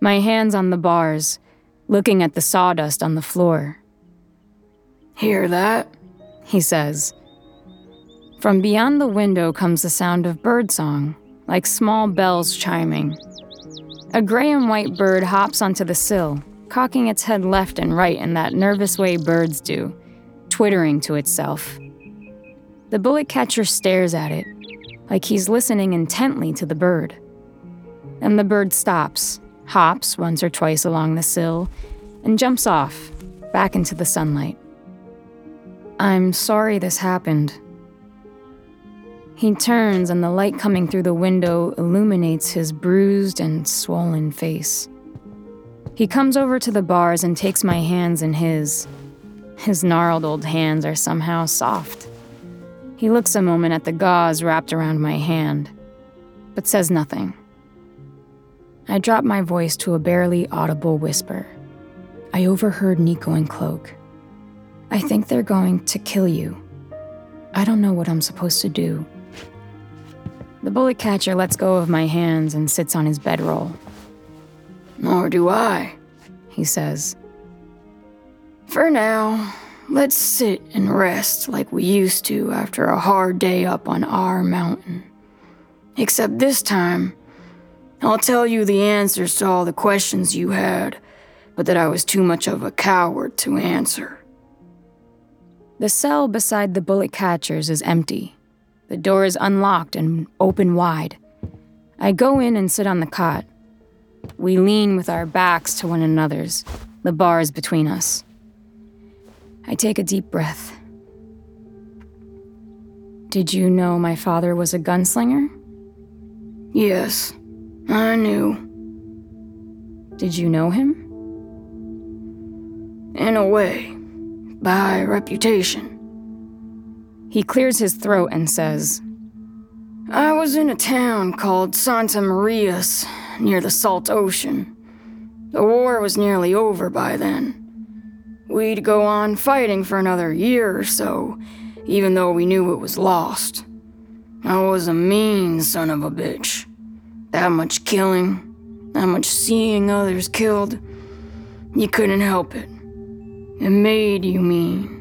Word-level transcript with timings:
my 0.00 0.20
hands 0.20 0.54
on 0.54 0.70
the 0.70 0.78
bars, 0.78 1.38
looking 1.86 2.22
at 2.22 2.32
the 2.32 2.40
sawdust 2.40 3.02
on 3.02 3.14
the 3.14 3.20
floor. 3.20 3.76
Hear 5.16 5.48
that? 5.48 5.86
He 6.50 6.60
says. 6.60 7.14
From 8.40 8.60
beyond 8.60 9.00
the 9.00 9.06
window 9.06 9.52
comes 9.52 9.82
the 9.82 9.90
sound 9.90 10.26
of 10.26 10.42
birdsong, 10.42 11.14
like 11.46 11.64
small 11.64 12.08
bells 12.08 12.56
chiming. 12.56 13.16
A 14.14 14.20
gray 14.20 14.50
and 14.50 14.68
white 14.68 14.96
bird 14.96 15.22
hops 15.22 15.62
onto 15.62 15.84
the 15.84 15.94
sill, 15.94 16.42
cocking 16.68 17.06
its 17.06 17.22
head 17.22 17.44
left 17.44 17.78
and 17.78 17.96
right 17.96 18.18
in 18.18 18.34
that 18.34 18.52
nervous 18.52 18.98
way 18.98 19.16
birds 19.16 19.60
do, 19.60 19.96
twittering 20.48 20.98
to 21.02 21.14
itself. 21.14 21.78
The 22.88 22.98
bullet 22.98 23.28
catcher 23.28 23.64
stares 23.64 24.12
at 24.12 24.32
it, 24.32 24.46
like 25.08 25.24
he's 25.24 25.48
listening 25.48 25.92
intently 25.92 26.52
to 26.54 26.66
the 26.66 26.74
bird. 26.74 27.14
And 28.20 28.36
the 28.36 28.42
bird 28.42 28.72
stops, 28.72 29.40
hops 29.66 30.18
once 30.18 30.42
or 30.42 30.50
twice 30.50 30.84
along 30.84 31.14
the 31.14 31.22
sill, 31.22 31.70
and 32.24 32.40
jumps 32.40 32.66
off, 32.66 33.12
back 33.52 33.76
into 33.76 33.94
the 33.94 34.04
sunlight. 34.04 34.58
I'm 36.00 36.32
sorry 36.32 36.78
this 36.78 36.96
happened. 36.96 37.52
He 39.34 39.54
turns, 39.54 40.08
and 40.08 40.24
the 40.24 40.30
light 40.30 40.58
coming 40.58 40.88
through 40.88 41.02
the 41.02 41.12
window 41.12 41.72
illuminates 41.76 42.52
his 42.52 42.72
bruised 42.72 43.38
and 43.38 43.68
swollen 43.68 44.32
face. 44.32 44.88
He 45.94 46.06
comes 46.06 46.38
over 46.38 46.58
to 46.58 46.70
the 46.70 46.80
bars 46.80 47.22
and 47.22 47.36
takes 47.36 47.62
my 47.62 47.80
hands 47.80 48.22
in 48.22 48.32
his. 48.32 48.88
His 49.58 49.84
gnarled 49.84 50.24
old 50.24 50.42
hands 50.42 50.86
are 50.86 50.94
somehow 50.94 51.44
soft. 51.44 52.08
He 52.96 53.10
looks 53.10 53.34
a 53.34 53.42
moment 53.42 53.74
at 53.74 53.84
the 53.84 53.92
gauze 53.92 54.42
wrapped 54.42 54.72
around 54.72 55.02
my 55.02 55.18
hand, 55.18 55.68
but 56.54 56.66
says 56.66 56.90
nothing. 56.90 57.34
I 58.88 59.00
drop 59.00 59.22
my 59.22 59.42
voice 59.42 59.76
to 59.78 59.92
a 59.92 59.98
barely 59.98 60.48
audible 60.48 60.96
whisper. 60.96 61.46
I 62.32 62.46
overheard 62.46 62.98
Nico 62.98 63.32
and 63.32 63.50
Cloak. 63.50 63.94
I 64.90 65.00
think 65.00 65.28
they're 65.28 65.42
going 65.42 65.84
to 65.86 65.98
kill 65.98 66.26
you. 66.26 66.60
I 67.54 67.64
don't 67.64 67.80
know 67.80 67.92
what 67.92 68.08
I'm 68.08 68.20
supposed 68.20 68.60
to 68.62 68.68
do. 68.68 69.06
The 70.62 70.70
bullet 70.70 70.98
catcher 70.98 71.34
lets 71.34 71.56
go 71.56 71.76
of 71.76 71.88
my 71.88 72.06
hands 72.06 72.54
and 72.54 72.70
sits 72.70 72.94
on 72.94 73.06
his 73.06 73.18
bedroll. 73.18 73.72
Nor 74.98 75.30
do 75.30 75.48
I, 75.48 75.94
he 76.50 76.64
says. 76.64 77.16
For 78.66 78.90
now, 78.90 79.54
let's 79.88 80.14
sit 80.14 80.62
and 80.74 80.94
rest 80.96 81.48
like 81.48 81.72
we 81.72 81.84
used 81.84 82.24
to 82.26 82.52
after 82.52 82.84
a 82.84 83.00
hard 83.00 83.38
day 83.38 83.64
up 83.64 83.88
on 83.88 84.04
our 84.04 84.42
mountain. 84.42 85.02
Except 85.96 86.38
this 86.38 86.62
time, 86.62 87.14
I'll 88.02 88.18
tell 88.18 88.46
you 88.46 88.64
the 88.64 88.82
answers 88.82 89.34
to 89.36 89.46
all 89.46 89.64
the 89.64 89.72
questions 89.72 90.36
you 90.36 90.50
had, 90.50 90.98
but 91.56 91.66
that 91.66 91.76
I 91.76 91.88
was 91.88 92.04
too 92.04 92.22
much 92.22 92.46
of 92.46 92.62
a 92.62 92.70
coward 92.70 93.36
to 93.38 93.56
answer. 93.56 94.19
The 95.80 95.88
cell 95.88 96.28
beside 96.28 96.74
the 96.74 96.82
bullet 96.82 97.10
catchers 97.10 97.70
is 97.70 97.80
empty. 97.80 98.34
The 98.88 98.98
door 98.98 99.24
is 99.24 99.38
unlocked 99.40 99.96
and 99.96 100.26
open 100.38 100.74
wide. 100.74 101.16
I 101.98 102.12
go 102.12 102.38
in 102.38 102.54
and 102.54 102.70
sit 102.70 102.86
on 102.86 103.00
the 103.00 103.06
cot. 103.06 103.46
We 104.36 104.58
lean 104.58 104.94
with 104.96 105.08
our 105.08 105.24
backs 105.24 105.80
to 105.80 105.88
one 105.88 106.02
another's, 106.02 106.66
the 107.02 107.12
bars 107.12 107.50
between 107.50 107.88
us. 107.88 108.24
I 109.66 109.74
take 109.74 109.98
a 109.98 110.02
deep 110.02 110.30
breath. 110.30 110.76
Did 113.30 113.54
you 113.54 113.70
know 113.70 113.98
my 113.98 114.16
father 114.16 114.54
was 114.54 114.74
a 114.74 114.78
gunslinger? 114.78 115.48
Yes, 116.74 117.32
I 117.88 118.16
knew. 118.16 118.52
Did 120.16 120.36
you 120.36 120.50
know 120.50 120.68
him? 120.68 120.92
In 123.16 123.38
a 123.38 123.48
way, 123.48 123.96
by 124.62 125.02
reputation. 125.02 125.96
He 127.30 127.42
clears 127.42 127.78
his 127.78 127.94
throat 127.94 128.30
and 128.32 128.50
says, 128.50 129.00
I 130.10 130.32
was 130.32 130.56
in 130.56 130.70
a 130.70 130.74
town 130.74 131.34
called 131.34 131.76
Santa 131.76 132.20
Marias, 132.20 133.06
near 133.38 133.60
the 133.60 133.70
Salt 133.70 134.10
Ocean. 134.10 134.76
The 135.52 135.62
war 135.62 136.00
was 136.00 136.16
nearly 136.16 136.52
over 136.54 136.90
by 136.90 137.16
then. 137.16 137.56
We'd 138.48 138.84
go 138.84 139.02
on 139.02 139.36
fighting 139.36 139.84
for 139.84 139.98
another 139.98 140.32
year 140.32 140.76
or 140.76 140.84
so, 140.84 141.38
even 141.86 142.14
though 142.14 142.32
we 142.32 142.46
knew 142.46 142.72
it 142.72 142.78
was 142.78 142.98
lost. 142.98 143.64
I 144.42 144.60
was 144.60 144.88
a 144.88 144.94
mean 144.94 145.60
son 145.60 145.90
of 145.90 146.02
a 146.02 146.10
bitch. 146.10 146.66
That 147.30 147.52
much 147.52 147.84
killing, 147.84 148.90
that 148.92 149.06
much 149.06 149.26
seeing 149.26 149.90
others 149.90 150.26
killed. 150.28 150.78
You 151.76 151.88
couldn't 151.88 152.22
help 152.22 152.56
it. 152.56 152.68
It 153.60 153.68
made 153.68 154.24
you 154.24 154.40
mean. 154.40 154.96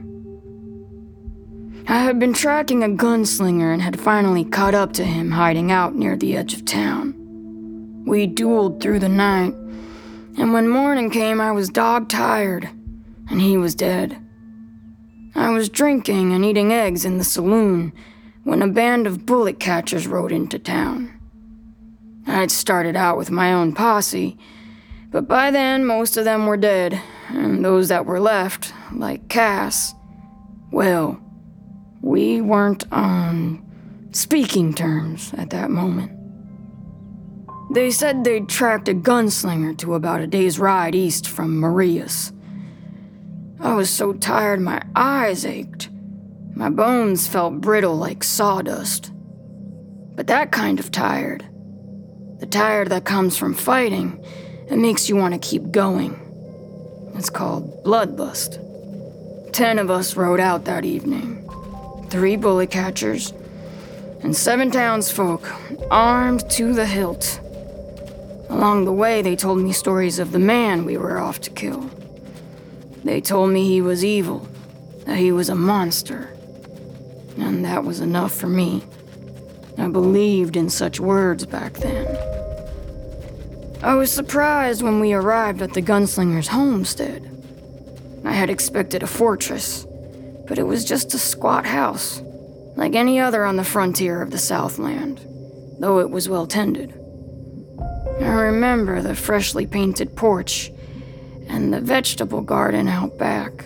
I 1.88 2.00
had 2.00 2.19
been 2.19 2.34
tracking 2.34 2.84
a 2.84 2.89
gunslinger 2.89 3.72
and 3.74 3.82
had 3.82 4.02
finally 4.02 4.43
caught 4.43 4.76
up 4.76 4.91
to 4.93 5.06
him 5.06 5.32
hiding 5.32 5.72
out 5.72 5.95
near 5.95 6.17
the 6.17 6.36
edge 6.36 6.54
of 6.54 6.65
town. 6.65 7.15
We 8.06 8.28
dueled 8.28 8.82
through 8.82 9.00
the 9.00 9.08
night, 9.08 9.54
and 10.38 10.52
when 10.52 10.67
morning 10.67 11.10
came, 11.10 11.39
I 11.39 11.54
was 11.54 11.69
dog 11.69 12.10
tired, 12.10 12.69
and 13.30 13.39
he 13.39 13.56
was 13.56 13.76
dead. 13.76 14.22
I 15.36 15.52
was 15.52 15.69
drinking 15.69 16.34
and 16.34 16.43
eating 16.43 16.74
eggs 16.74 17.06
in 17.06 17.17
the 17.17 17.24
saloon 17.24 17.93
when 18.43 18.62
a 18.62 18.67
band 18.67 19.08
of 19.08 19.26
bullet 19.26 19.58
catchers 19.58 20.06
rode 20.06 20.34
into 20.34 20.60
town. 20.60 21.17
I'd 22.28 22.52
started 22.52 22.98
out 22.98 23.15
with 23.15 23.32
my 23.32 23.54
own 23.54 23.74
posse, 23.74 24.38
but 25.12 25.30
by 25.30 25.50
then 25.50 25.86
most 25.86 26.17
of 26.17 26.26
them 26.26 26.45
were 26.45 26.58
dead, 26.58 27.02
and 27.29 27.63
those 27.63 27.89
that 27.89 28.05
were 28.05 28.19
left, 28.19 28.73
like 28.93 29.29
Cass, 29.29 29.93
well, 30.71 31.21
we 32.01 32.41
weren't 32.41 32.85
on 32.91 33.65
speaking 34.11 34.73
terms 34.73 35.33
at 35.37 35.49
that 35.51 35.69
moment. 35.69 36.11
They 37.71 37.91
said 37.91 38.23
they'd 38.23 38.49
tracked 38.49 38.89
a 38.89 38.93
gunslinger 38.93 39.77
to 39.79 39.93
about 39.93 40.21
a 40.21 40.27
day's 40.27 40.57
ride 40.57 40.95
east 40.95 41.27
from 41.27 41.59
Marias. 41.59 42.33
I 43.59 43.75
was 43.75 43.89
so 43.89 44.13
tired 44.13 44.61
my 44.61 44.81
eyes 44.95 45.45
ached. 45.45 45.89
My 46.55 46.69
bones 46.69 47.27
felt 47.27 47.61
brittle 47.61 47.95
like 47.95 48.23
sawdust. 48.23 49.11
But 50.15 50.27
that 50.27 50.51
kind 50.51 50.79
of 50.79 50.91
tired, 50.91 51.47
the 52.39 52.47
tired 52.47 52.89
that 52.89 53.05
comes 53.05 53.37
from 53.37 53.53
fighting, 53.53 54.23
it 54.69 54.77
makes 54.77 55.07
you 55.07 55.15
want 55.15 55.33
to 55.33 55.39
keep 55.39 55.71
going. 55.71 56.28
It's 57.19 57.29
called 57.29 57.84
bloodlust. 57.84 59.51
Ten 59.51 59.77
of 59.77 59.91
us 59.91 60.15
rode 60.15 60.39
out 60.39 60.63
that 60.63 60.86
evening 60.86 61.45
three 62.10 62.38
bullet 62.38 62.71
catchers, 62.71 63.34
and 64.23 64.34
seven 64.34 64.71
townsfolk, 64.71 65.45
armed 65.91 66.49
to 66.51 66.73
the 66.73 66.86
hilt. 66.86 67.41
Along 68.47 68.86
the 68.86 68.93
way, 68.93 69.21
they 69.21 69.36
told 69.36 69.60
me 69.60 69.73
stories 69.73 70.17
of 70.17 70.32
the 70.32 70.39
man 70.39 70.86
we 70.86 70.95
were 70.95 71.19
off 71.19 71.41
to 71.41 71.49
kill. 71.49 71.91
They 73.03 73.19
told 73.19 73.51
me 73.51 73.67
he 73.67 73.82
was 73.82 74.05
evil, 74.05 74.47
that 75.05 75.17
he 75.17 75.34
was 75.34 75.49
a 75.49 75.55
monster. 75.55 76.34
And 77.38 77.65
that 77.65 77.84
was 77.84 77.99
enough 77.99 78.34
for 78.34 78.47
me. 78.47 78.82
I 79.77 79.89
believed 79.89 80.55
in 80.55 80.69
such 80.69 81.01
words 81.01 81.45
back 81.45 81.73
then. 81.73 82.38
I 83.81 83.95
was 83.95 84.11
surprised 84.11 84.81
when 84.81 84.99
we 84.99 85.13
arrived 85.13 85.61
at 85.61 85.73
the 85.73 85.81
gunslinger's 85.81 86.49
homestead. 86.49 87.23
I 88.25 88.33
had 88.33 88.49
expected 88.49 89.03
a 89.03 89.07
fortress, 89.07 89.87
but 90.49 90.59
it 90.59 90.63
was 90.63 90.83
just 90.83 91.13
a 91.13 91.17
squat 91.17 91.65
house, 91.65 92.21
like 92.75 92.93
any 92.93 93.21
other 93.21 93.45
on 93.45 93.55
the 93.55 93.63
frontier 93.63 94.21
of 94.21 94.31
the 94.31 94.37
Southland, 94.37 95.25
though 95.79 95.99
it 95.99 96.09
was 96.09 96.27
well 96.27 96.45
tended. 96.45 96.93
I 98.19 98.31
remember 98.31 99.01
the 99.01 99.15
freshly 99.15 99.65
painted 99.65 100.13
porch 100.13 100.71
and 101.47 101.73
the 101.73 101.79
vegetable 101.79 102.41
garden 102.41 102.89
out 102.89 103.17
back. 103.17 103.63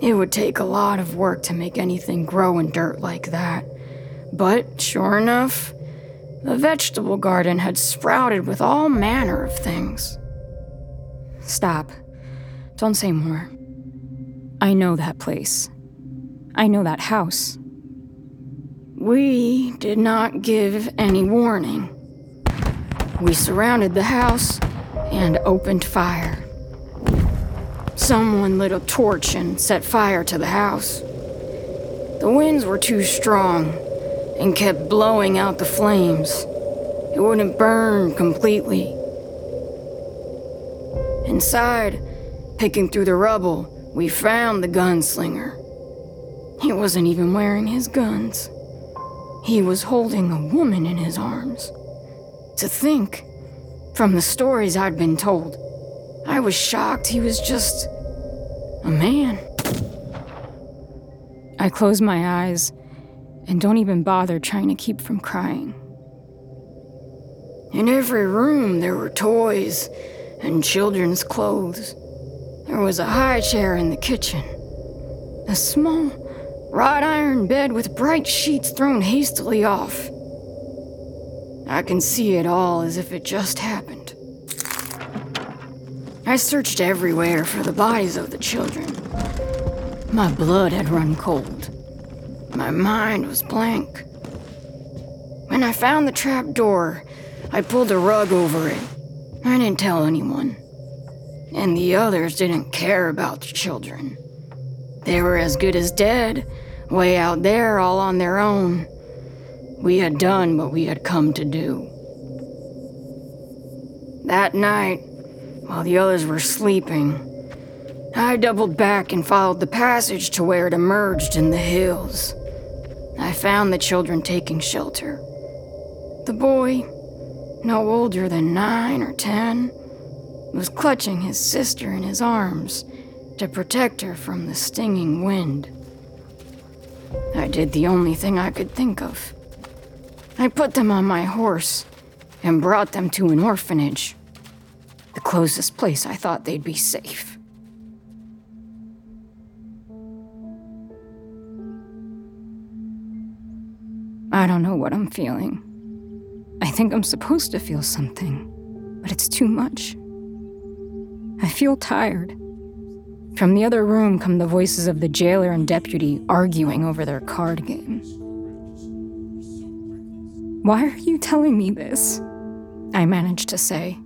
It 0.00 0.14
would 0.14 0.30
take 0.30 0.60
a 0.60 0.64
lot 0.64 1.00
of 1.00 1.16
work 1.16 1.42
to 1.44 1.52
make 1.52 1.78
anything 1.78 2.26
grow 2.26 2.60
in 2.60 2.70
dirt 2.70 3.00
like 3.00 3.32
that, 3.32 3.64
but 4.32 4.80
sure 4.80 5.18
enough, 5.18 5.72
The 6.44 6.58
vegetable 6.58 7.16
garden 7.16 7.58
had 7.58 7.78
sprouted 7.78 8.46
with 8.46 8.60
all 8.60 8.90
manner 8.90 9.44
of 9.44 9.58
things. 9.60 10.18
Stop. 11.40 11.90
Don't 12.76 12.94
say 12.94 13.12
more. 13.12 13.50
I 14.60 14.74
know 14.74 14.94
that 14.94 15.18
place. 15.18 15.70
I 16.54 16.66
know 16.66 16.84
that 16.84 17.00
house. 17.00 17.56
We 18.94 19.72
did 19.78 19.96
not 19.96 20.42
give 20.42 20.92
any 20.98 21.24
warning. 21.24 21.88
We 23.22 23.32
surrounded 23.32 23.94
the 23.94 24.02
house 24.02 24.60
and 25.12 25.38
opened 25.46 25.82
fire. 25.82 26.44
Someone 27.96 28.58
lit 28.58 28.70
a 28.70 28.80
torch 28.80 29.34
and 29.34 29.58
set 29.58 29.82
fire 29.82 30.22
to 30.24 30.36
the 30.36 30.46
house. 30.46 31.00
The 32.20 32.30
winds 32.30 32.66
were 32.66 32.78
too 32.78 33.02
strong 33.02 33.72
and 34.38 34.56
kept 34.56 34.88
blowing 34.88 35.38
out 35.38 35.58
the 35.58 35.64
flames. 35.64 36.44
It 37.14 37.20
wouldn't 37.20 37.58
burn 37.58 38.14
completely. 38.14 38.92
Inside, 41.26 42.00
picking 42.58 42.88
through 42.88 43.04
the 43.04 43.14
rubble, 43.14 43.70
we 43.94 44.08
found 44.08 44.62
the 44.62 44.68
gunslinger. 44.68 45.60
He 46.60 46.72
wasn't 46.72 47.06
even 47.06 47.32
wearing 47.32 47.66
his 47.66 47.88
guns. 47.88 48.50
He 49.44 49.62
was 49.62 49.82
holding 49.82 50.32
a 50.32 50.46
woman 50.46 50.86
in 50.86 50.96
his 50.96 51.18
arms. 51.18 51.70
To 52.56 52.68
think, 52.68 53.24
from 53.94 54.14
the 54.14 54.22
stories 54.22 54.76
I'd 54.76 54.96
been 54.96 55.16
told, 55.16 55.56
I 56.26 56.40
was 56.40 56.54
shocked 56.54 57.06
he 57.06 57.20
was 57.20 57.40
just 57.40 57.86
a 58.84 58.90
man. 58.90 59.38
I 61.58 61.68
closed 61.68 62.02
my 62.02 62.46
eyes 62.46 62.72
and 63.46 63.60
don't 63.60 63.78
even 63.78 64.02
bother 64.02 64.38
trying 64.38 64.68
to 64.68 64.74
keep 64.74 65.00
from 65.00 65.20
crying. 65.20 65.74
In 67.72 67.88
every 67.88 68.26
room, 68.26 68.80
there 68.80 68.96
were 68.96 69.10
toys 69.10 69.88
and 70.40 70.62
children's 70.62 71.24
clothes. 71.24 71.94
There 72.66 72.80
was 72.80 72.98
a 72.98 73.04
high 73.04 73.40
chair 73.40 73.76
in 73.76 73.90
the 73.90 73.96
kitchen, 73.96 74.42
a 75.48 75.56
small 75.56 76.10
wrought 76.72 77.02
iron 77.02 77.46
bed 77.46 77.72
with 77.72 77.96
bright 77.96 78.26
sheets 78.26 78.70
thrown 78.70 79.00
hastily 79.00 79.64
off. 79.64 80.08
I 81.66 81.82
can 81.82 82.00
see 82.00 82.36
it 82.36 82.46
all 82.46 82.82
as 82.82 82.96
if 82.96 83.12
it 83.12 83.24
just 83.24 83.58
happened. 83.58 84.14
I 86.26 86.36
searched 86.36 86.80
everywhere 86.80 87.44
for 87.44 87.62
the 87.62 87.72
bodies 87.72 88.16
of 88.16 88.30
the 88.30 88.38
children. 88.38 88.86
My 90.12 90.32
blood 90.32 90.72
had 90.72 90.88
run 90.88 91.16
cold. 91.16 91.53
My 92.54 92.70
mind 92.70 93.26
was 93.26 93.42
blank. 93.42 94.04
When 95.48 95.64
I 95.64 95.72
found 95.72 96.06
the 96.06 96.12
trap 96.12 96.46
door, 96.52 97.02
I 97.50 97.62
pulled 97.62 97.90
a 97.90 97.98
rug 97.98 98.32
over 98.32 98.68
it. 98.68 98.82
I 99.44 99.58
didn't 99.58 99.80
tell 99.80 100.04
anyone. 100.04 100.56
And 101.54 101.76
the 101.76 101.96
others 101.96 102.36
didn't 102.36 102.72
care 102.72 103.08
about 103.08 103.40
the 103.40 103.48
children. 103.48 104.16
They 105.04 105.20
were 105.20 105.36
as 105.36 105.56
good 105.56 105.74
as 105.74 105.90
dead, 105.90 106.46
way 106.90 107.16
out 107.16 107.42
there 107.42 107.78
all 107.80 107.98
on 107.98 108.18
their 108.18 108.38
own. 108.38 108.86
We 109.78 109.98
had 109.98 110.18
done 110.18 110.56
what 110.56 110.72
we 110.72 110.84
had 110.84 111.04
come 111.04 111.32
to 111.34 111.44
do. 111.44 111.90
That 114.26 114.54
night, 114.54 115.00
while 115.66 115.82
the 115.82 115.98
others 115.98 116.24
were 116.24 116.38
sleeping, 116.38 117.18
I 118.16 118.36
doubled 118.36 118.76
back 118.76 119.12
and 119.12 119.26
followed 119.26 119.58
the 119.58 119.66
passage 119.66 120.30
to 120.30 120.44
where 120.44 120.68
it 120.68 120.72
emerged 120.72 121.36
in 121.36 121.50
the 121.50 121.58
hills. 121.58 122.32
I 123.18 123.32
found 123.32 123.72
the 123.72 123.78
children 123.78 124.22
taking 124.22 124.60
shelter. 124.60 125.16
The 126.26 126.32
boy, 126.32 126.82
no 127.64 127.88
older 127.88 128.28
than 128.28 128.54
nine 128.54 129.02
or 129.02 129.12
ten, 129.12 129.70
was 130.52 130.68
clutching 130.68 131.20
his 131.20 131.38
sister 131.38 131.92
in 131.92 132.02
his 132.02 132.22
arms 132.22 132.84
to 133.38 133.48
protect 133.48 134.00
her 134.00 134.14
from 134.14 134.46
the 134.46 134.54
stinging 134.54 135.24
wind. 135.24 135.68
I 137.34 137.48
did 137.48 137.72
the 137.72 137.86
only 137.86 138.14
thing 138.14 138.38
I 138.38 138.50
could 138.50 138.70
think 138.70 139.02
of. 139.02 139.32
I 140.38 140.48
put 140.48 140.74
them 140.74 140.90
on 140.90 141.04
my 141.04 141.24
horse 141.24 141.84
and 142.42 142.62
brought 142.62 142.92
them 142.92 143.10
to 143.10 143.28
an 143.28 143.40
orphanage, 143.40 144.14
the 145.14 145.20
closest 145.20 145.76
place 145.76 146.06
I 146.06 146.14
thought 146.14 146.44
they'd 146.44 146.62
be 146.62 146.74
safe. 146.74 147.33
I 154.34 154.48
don't 154.48 154.62
know 154.62 154.74
what 154.74 154.92
I'm 154.92 155.08
feeling. 155.12 155.62
I 156.60 156.68
think 156.68 156.92
I'm 156.92 157.04
supposed 157.04 157.52
to 157.52 157.60
feel 157.60 157.82
something, 157.82 158.50
but 159.00 159.12
it's 159.12 159.28
too 159.28 159.46
much. 159.46 159.96
I 161.40 161.48
feel 161.48 161.76
tired. 161.76 162.30
From 163.36 163.54
the 163.54 163.64
other 163.64 163.86
room 163.86 164.18
come 164.18 164.38
the 164.38 164.46
voices 164.48 164.88
of 164.88 164.98
the 164.98 165.08
jailer 165.08 165.52
and 165.52 165.68
deputy 165.68 166.20
arguing 166.28 166.84
over 166.84 167.04
their 167.04 167.20
card 167.20 167.64
game. 167.64 168.00
Why 170.64 170.82
are 170.84 170.96
you 170.96 171.16
telling 171.16 171.56
me 171.56 171.70
this? 171.70 172.18
I 172.92 173.06
managed 173.06 173.50
to 173.50 173.58
say. 173.58 174.00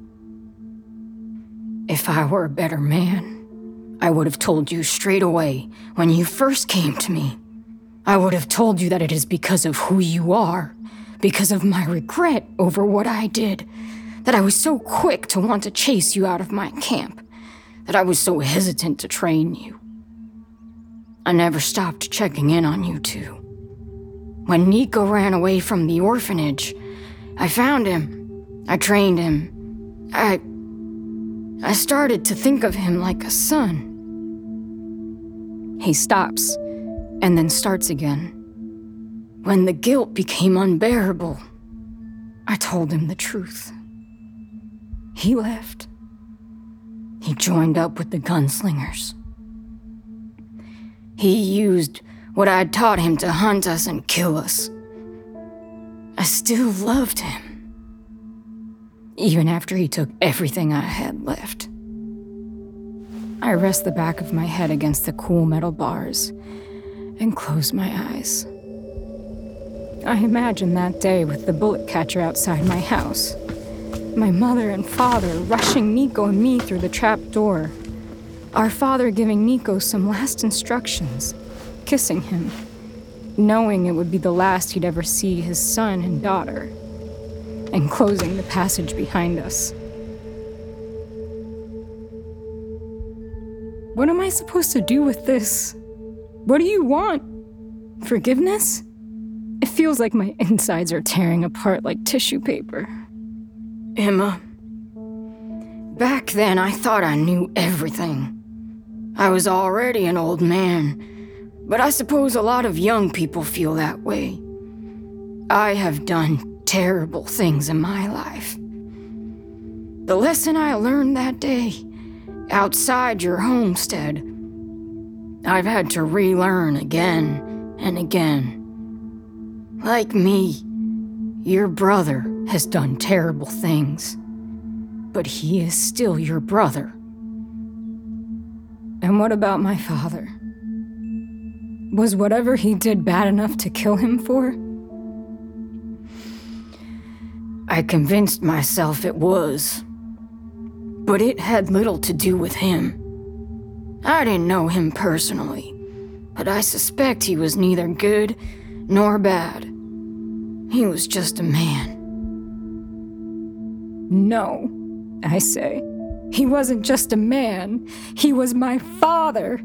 If 1.88 2.07
I 2.07 2.27
were 2.27 2.45
a 2.45 2.51
better 2.51 2.77
man, 2.77 3.97
I 4.03 4.11
would 4.11 4.27
have 4.27 4.38
told 4.38 4.71
you 4.71 4.83
straight 4.83 5.23
away 5.23 5.71
when 5.95 6.11
you 6.11 6.27
first 6.27 6.69
came 6.69 6.97
to 6.97 7.12
me. 7.12 7.38
I 8.09 8.16
would 8.16 8.33
have 8.33 8.49
told 8.49 8.81
you 8.81 8.88
that 8.88 9.03
it 9.03 9.12
is 9.12 9.27
because 9.27 9.66
of 9.66 9.77
who 9.77 9.99
you 9.99 10.33
are, 10.33 10.75
because 11.21 11.53
of 11.53 11.62
my 11.62 11.85
regret 11.85 12.49
over 12.59 12.83
what 12.83 13.07
I 13.07 13.27
did, 13.27 13.68
that 14.23 14.35
I 14.35 14.40
was 14.40 14.55
so 14.55 14.79
quick 14.79 15.27
to 15.27 15.38
want 15.40 15.64
to 15.64 15.71
chase 15.71 16.16
you 16.16 16.25
out 16.25 16.40
of 16.40 16.51
my 16.51 16.71
camp, 16.81 17.21
that 17.85 17.94
I 17.94 18.01
was 18.01 18.18
so 18.18 18.38
hesitant 18.38 18.99
to 19.01 19.09
train 19.09 19.55
you. 19.55 19.79
I 21.27 21.33
never 21.33 21.61
stopped 21.61 22.11
checking 22.11 22.49
in 22.49 22.64
on 22.64 22.83
you 22.83 22.99
two. 22.99 23.35
When 24.47 24.71
Nico 24.71 25.05
ran 25.05 25.35
away 25.35 25.61
from 25.61 25.87
the 25.87 26.01
orphanage, 26.01 26.75
I 27.37 27.47
found 27.47 27.87
him. 27.87 28.64
I 28.68 28.79
trained 28.79 29.18
him. 29.18 30.11
I. 30.14 30.40
I 31.62 31.75
started 31.75 32.25
to 32.25 32.35
think 32.35 32.64
of 32.64 32.75
him 32.75 33.01
like 33.01 33.23
a 33.25 33.31
son. 33.31 33.85
He 35.83 35.92
stops 35.92 36.57
and 37.21 37.37
then 37.37 37.49
starts 37.49 37.91
again. 37.91 38.35
When 39.43 39.65
the 39.65 39.73
guilt 39.73 40.15
became 40.15 40.57
unbearable, 40.57 41.39
I 42.47 42.57
told 42.57 42.93
him 42.93 43.09
the 43.09 43.15
truth. 43.15 43.73
He 45.15 45.35
left. 45.35 45.89
He 47.23 47.35
joined 47.35 47.77
up 47.77 47.99
with 47.99 48.11
the 48.11 48.19
gunslingers. 48.19 49.15
He 51.17 51.35
used 51.35 52.01
what 52.35 52.47
I'd 52.47 52.73
taught 52.73 52.99
him 52.99 53.17
to 53.19 53.33
hunt 53.33 53.67
us 53.67 53.87
and 53.87 54.07
kill 54.07 54.37
us. 54.37 54.71
I 56.17 56.23
still 56.23 56.71
loved 56.71 57.19
him. 57.19 57.43
Even 59.17 59.49
after 59.49 59.77
he 59.77 59.89
took 59.89 60.09
everything 60.21 60.73
I 60.73 60.81
had 60.81 61.25
left. 61.25 61.69
I 63.43 63.55
rest 63.55 63.85
the 63.85 63.93
back 63.93 64.21
of 64.21 64.33
my 64.33 64.45
head 64.45 64.71
against 64.71 65.07
the 65.07 65.13
cool 65.13 65.45
metal 65.45 65.73
bars 65.73 66.33
and 67.21 67.37
close 67.37 67.73
my 67.73 67.89
eyes. 68.13 68.47
I 70.07 70.17
imagine 70.17 70.75
that 70.75 71.01
day 71.01 71.25
with 71.25 71.47
the 71.47 71.53
bullet 71.53 71.87
catcher 71.89 72.21
outside 72.21 72.65
my 72.65 72.81
house. 72.81 73.35
My 74.17 74.31
mother 74.31 74.71
and 74.71 74.87
father 74.87 75.35
rushing 75.41 75.95
Nico 75.95 76.27
and 76.27 76.43
me 76.43 76.59
through 76.59 76.79
the 76.79 76.89
trap 76.89 77.21
door. 77.31 77.71
Our 78.55 78.71
father 78.71 79.11
giving 79.11 79.45
Nico 79.45 79.79
some 79.79 80.09
last 80.09 80.45
instructions, 80.45 81.35
kissing 81.85 82.23
him, 82.23 82.51
knowing 83.37 83.87
it 83.87 83.93
would 83.93 84.11
be 84.11 84.19
the 84.19 84.33
last 84.33 84.73
he'd 84.73 84.85
ever 84.85 85.03
see 85.03 85.41
his 85.41 85.59
son 85.59 86.03
and 86.03 86.23
daughter, 86.23 86.63
and 87.73 87.91
closing 87.91 88.37
the 88.37 88.43
passage 88.45 88.97
behind 88.97 89.39
us. 89.39 89.73
What 93.95 94.09
am 94.09 94.21
I 94.21 94.29
supposed 94.29 94.73
to 94.73 94.81
do 94.81 95.03
with 95.03 95.27
this? 95.27 95.75
What 96.49 96.63
do 96.63 96.65
you 96.65 96.83
want? 96.83 97.23
Forgiveness? 98.07 98.83
It 99.61 99.69
feels 99.69 100.01
like 100.01 100.15
my 100.15 100.35
insides 100.39 100.95
are 100.95 101.03
tearing 101.03 101.45
apart 101.45 101.85
like 101.85 102.03
tissue 102.07 102.41
paper. 102.41 102.89
Emma, 103.99 104.41
back 105.99 106.29
then 106.29 106.57
I 106.57 106.71
thought 106.71 107.05
I 107.05 107.17
knew 107.17 107.53
everything. 107.55 109.13
I 109.19 109.29
was 109.29 109.47
already 109.47 110.07
an 110.07 110.17
old 110.17 110.41
man, 110.41 111.53
but 111.67 111.83
I 111.83 111.91
suppose 111.91 112.35
a 112.35 112.41
lot 112.41 112.65
of 112.65 112.79
young 112.79 113.11
people 113.11 113.45
feel 113.45 113.75
that 113.75 114.01
way. 114.01 114.41
I 115.51 115.75
have 115.75 116.07
done 116.07 116.63
terrible 116.65 117.27
things 117.27 117.69
in 117.69 117.79
my 117.79 118.09
life. 118.09 118.57
The 120.07 120.17
lesson 120.17 120.57
I 120.57 120.77
learned 120.77 121.15
that 121.15 121.41
day, 121.41 121.75
outside 122.51 123.23
your 123.23 123.37
homestead, 123.37 124.25
I've 125.49 125.65
had 125.65 125.91
to 125.93 126.03
relearn 126.05 126.77
again 126.77 127.77
and 127.79 127.99
again. 127.99 128.55
Like 129.83 130.15
me, 130.15 130.63
Your 131.43 131.69
brother 131.69 132.27
has 132.49 132.67
done 132.67 132.97
terrible 132.97 133.47
things, 133.47 134.19
but 135.13 135.27
he 135.27 135.61
is 135.61 135.75
still 135.75 136.19
your 136.19 136.41
brother. 136.41 136.93
And 139.01 139.19
what 139.19 139.33
about 139.33 139.61
my 139.61 139.77
father? 139.77 140.29
Was 141.93 142.15
whatever 142.15 142.57
he 142.57 142.75
did 142.75 143.05
bad 143.05 143.29
enough 143.29 143.57
to 143.59 143.71
kill 143.71 143.97
him 143.97 144.19
for? 144.19 144.55
I 147.69 147.83
convinced 147.83 148.43
myself 148.43 149.07
it 149.07 149.17
was. 149.17 149.85
But 149.87 151.23
it 151.23 151.41
had 151.41 151.71
little 151.71 151.99
to 152.01 152.13
do 152.13 152.37
with 152.37 152.55
him. 152.57 153.08
I 154.05 154.25
didn't 154.25 154.47
know 154.47 154.69
him 154.69 154.93
personally, 154.93 155.75
but 156.35 156.49
I 156.49 156.61
suspect 156.61 157.25
he 157.25 157.37
was 157.37 157.57
neither 157.57 157.89
good 157.89 158.37
nor 158.89 159.19
bad. 159.19 159.65
He 160.71 160.87
was 160.87 161.07
just 161.07 161.41
a 161.41 161.43
man. 161.43 161.97
No, 164.11 164.71
I 165.25 165.39
say. 165.39 165.83
He 166.33 166.47
wasn't 166.47 166.85
just 166.85 167.13
a 167.13 167.17
man, 167.17 167.89
he 168.17 168.33
was 168.33 168.55
my 168.55 168.79
father. 168.79 169.61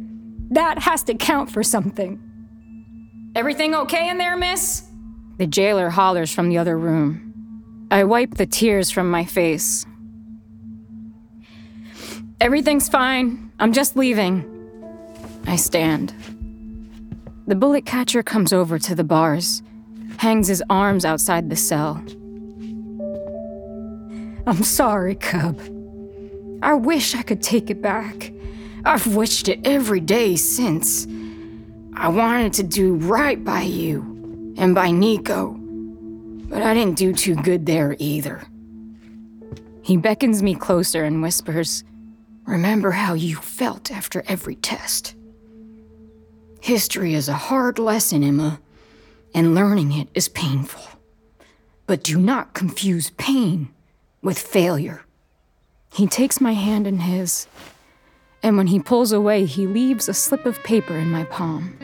That 0.51 0.79
has 0.79 1.03
to 1.03 1.15
count 1.15 1.51
for 1.51 1.63
something. 1.63 2.21
Everything 3.35 3.73
okay 3.75 4.09
in 4.09 4.17
there, 4.17 4.37
miss? 4.37 4.87
The 5.37 5.47
jailer 5.47 5.89
hollers 5.89 6.33
from 6.33 6.49
the 6.49 6.57
other 6.57 6.77
room. 6.77 7.87
I 7.89 8.03
wipe 8.03 8.35
the 8.35 8.45
tears 8.45 8.91
from 8.91 9.09
my 9.09 9.25
face. 9.25 9.85
Everything's 12.39 12.89
fine. 12.89 13.42
I'm 13.59 13.73
just 13.73 13.95
leaving. 13.95 14.49
I 15.47 15.55
stand. 15.55 16.13
The 17.47 17.55
bullet 17.55 17.85
catcher 17.85 18.23
comes 18.23 18.53
over 18.53 18.79
to 18.79 18.95
the 18.95 19.03
bars, 19.03 19.61
hangs 20.17 20.47
his 20.47 20.63
arms 20.69 21.05
outside 21.05 21.49
the 21.49 21.55
cell. 21.55 22.03
I'm 24.47 24.63
sorry, 24.63 25.15
Cub. 25.15 25.59
I 26.61 26.73
wish 26.73 27.15
I 27.15 27.21
could 27.21 27.41
take 27.41 27.69
it 27.69 27.81
back. 27.81 28.31
I've 28.85 29.15
wished 29.15 29.47
it 29.49 29.59
every 29.65 29.99
day 29.99 30.35
since. 30.35 31.07
I 31.95 32.07
wanted 32.09 32.53
to 32.53 32.63
do 32.63 32.95
right 32.95 33.43
by 33.43 33.61
you 33.61 34.53
and 34.57 34.73
by 34.73 34.91
Nico, 34.91 35.55
but 36.49 36.61
I 36.61 36.73
didn't 36.73 36.97
do 36.97 37.13
too 37.13 37.35
good 37.35 37.65
there 37.65 37.95
either. 37.99 38.41
He 39.81 39.97
beckons 39.97 40.41
me 40.41 40.55
closer 40.55 41.03
and 41.03 41.21
whispers, 41.21 41.83
Remember 42.45 42.91
how 42.91 43.13
you 43.13 43.37
felt 43.37 43.91
after 43.91 44.23
every 44.27 44.55
test. 44.55 45.15
History 46.61 47.13
is 47.13 47.29
a 47.29 47.33
hard 47.33 47.79
lesson, 47.79 48.23
Emma, 48.23 48.59
and 49.33 49.55
learning 49.55 49.93
it 49.93 50.09
is 50.13 50.29
painful. 50.29 50.83
But 51.87 52.03
do 52.03 52.17
not 52.19 52.53
confuse 52.53 53.09
pain 53.11 53.69
with 54.21 54.39
failure. 54.39 55.03
He 55.93 56.07
takes 56.07 56.41
my 56.41 56.53
hand 56.53 56.87
in 56.87 56.99
his, 56.99 57.47
and 58.41 58.57
when 58.57 58.67
he 58.67 58.79
pulls 58.79 59.11
away, 59.11 59.45
he 59.45 59.67
leaves 59.67 60.09
a 60.09 60.13
slip 60.13 60.45
of 60.45 60.63
paper 60.63 60.97
in 60.97 61.11
my 61.11 61.23
palm. 61.25 61.77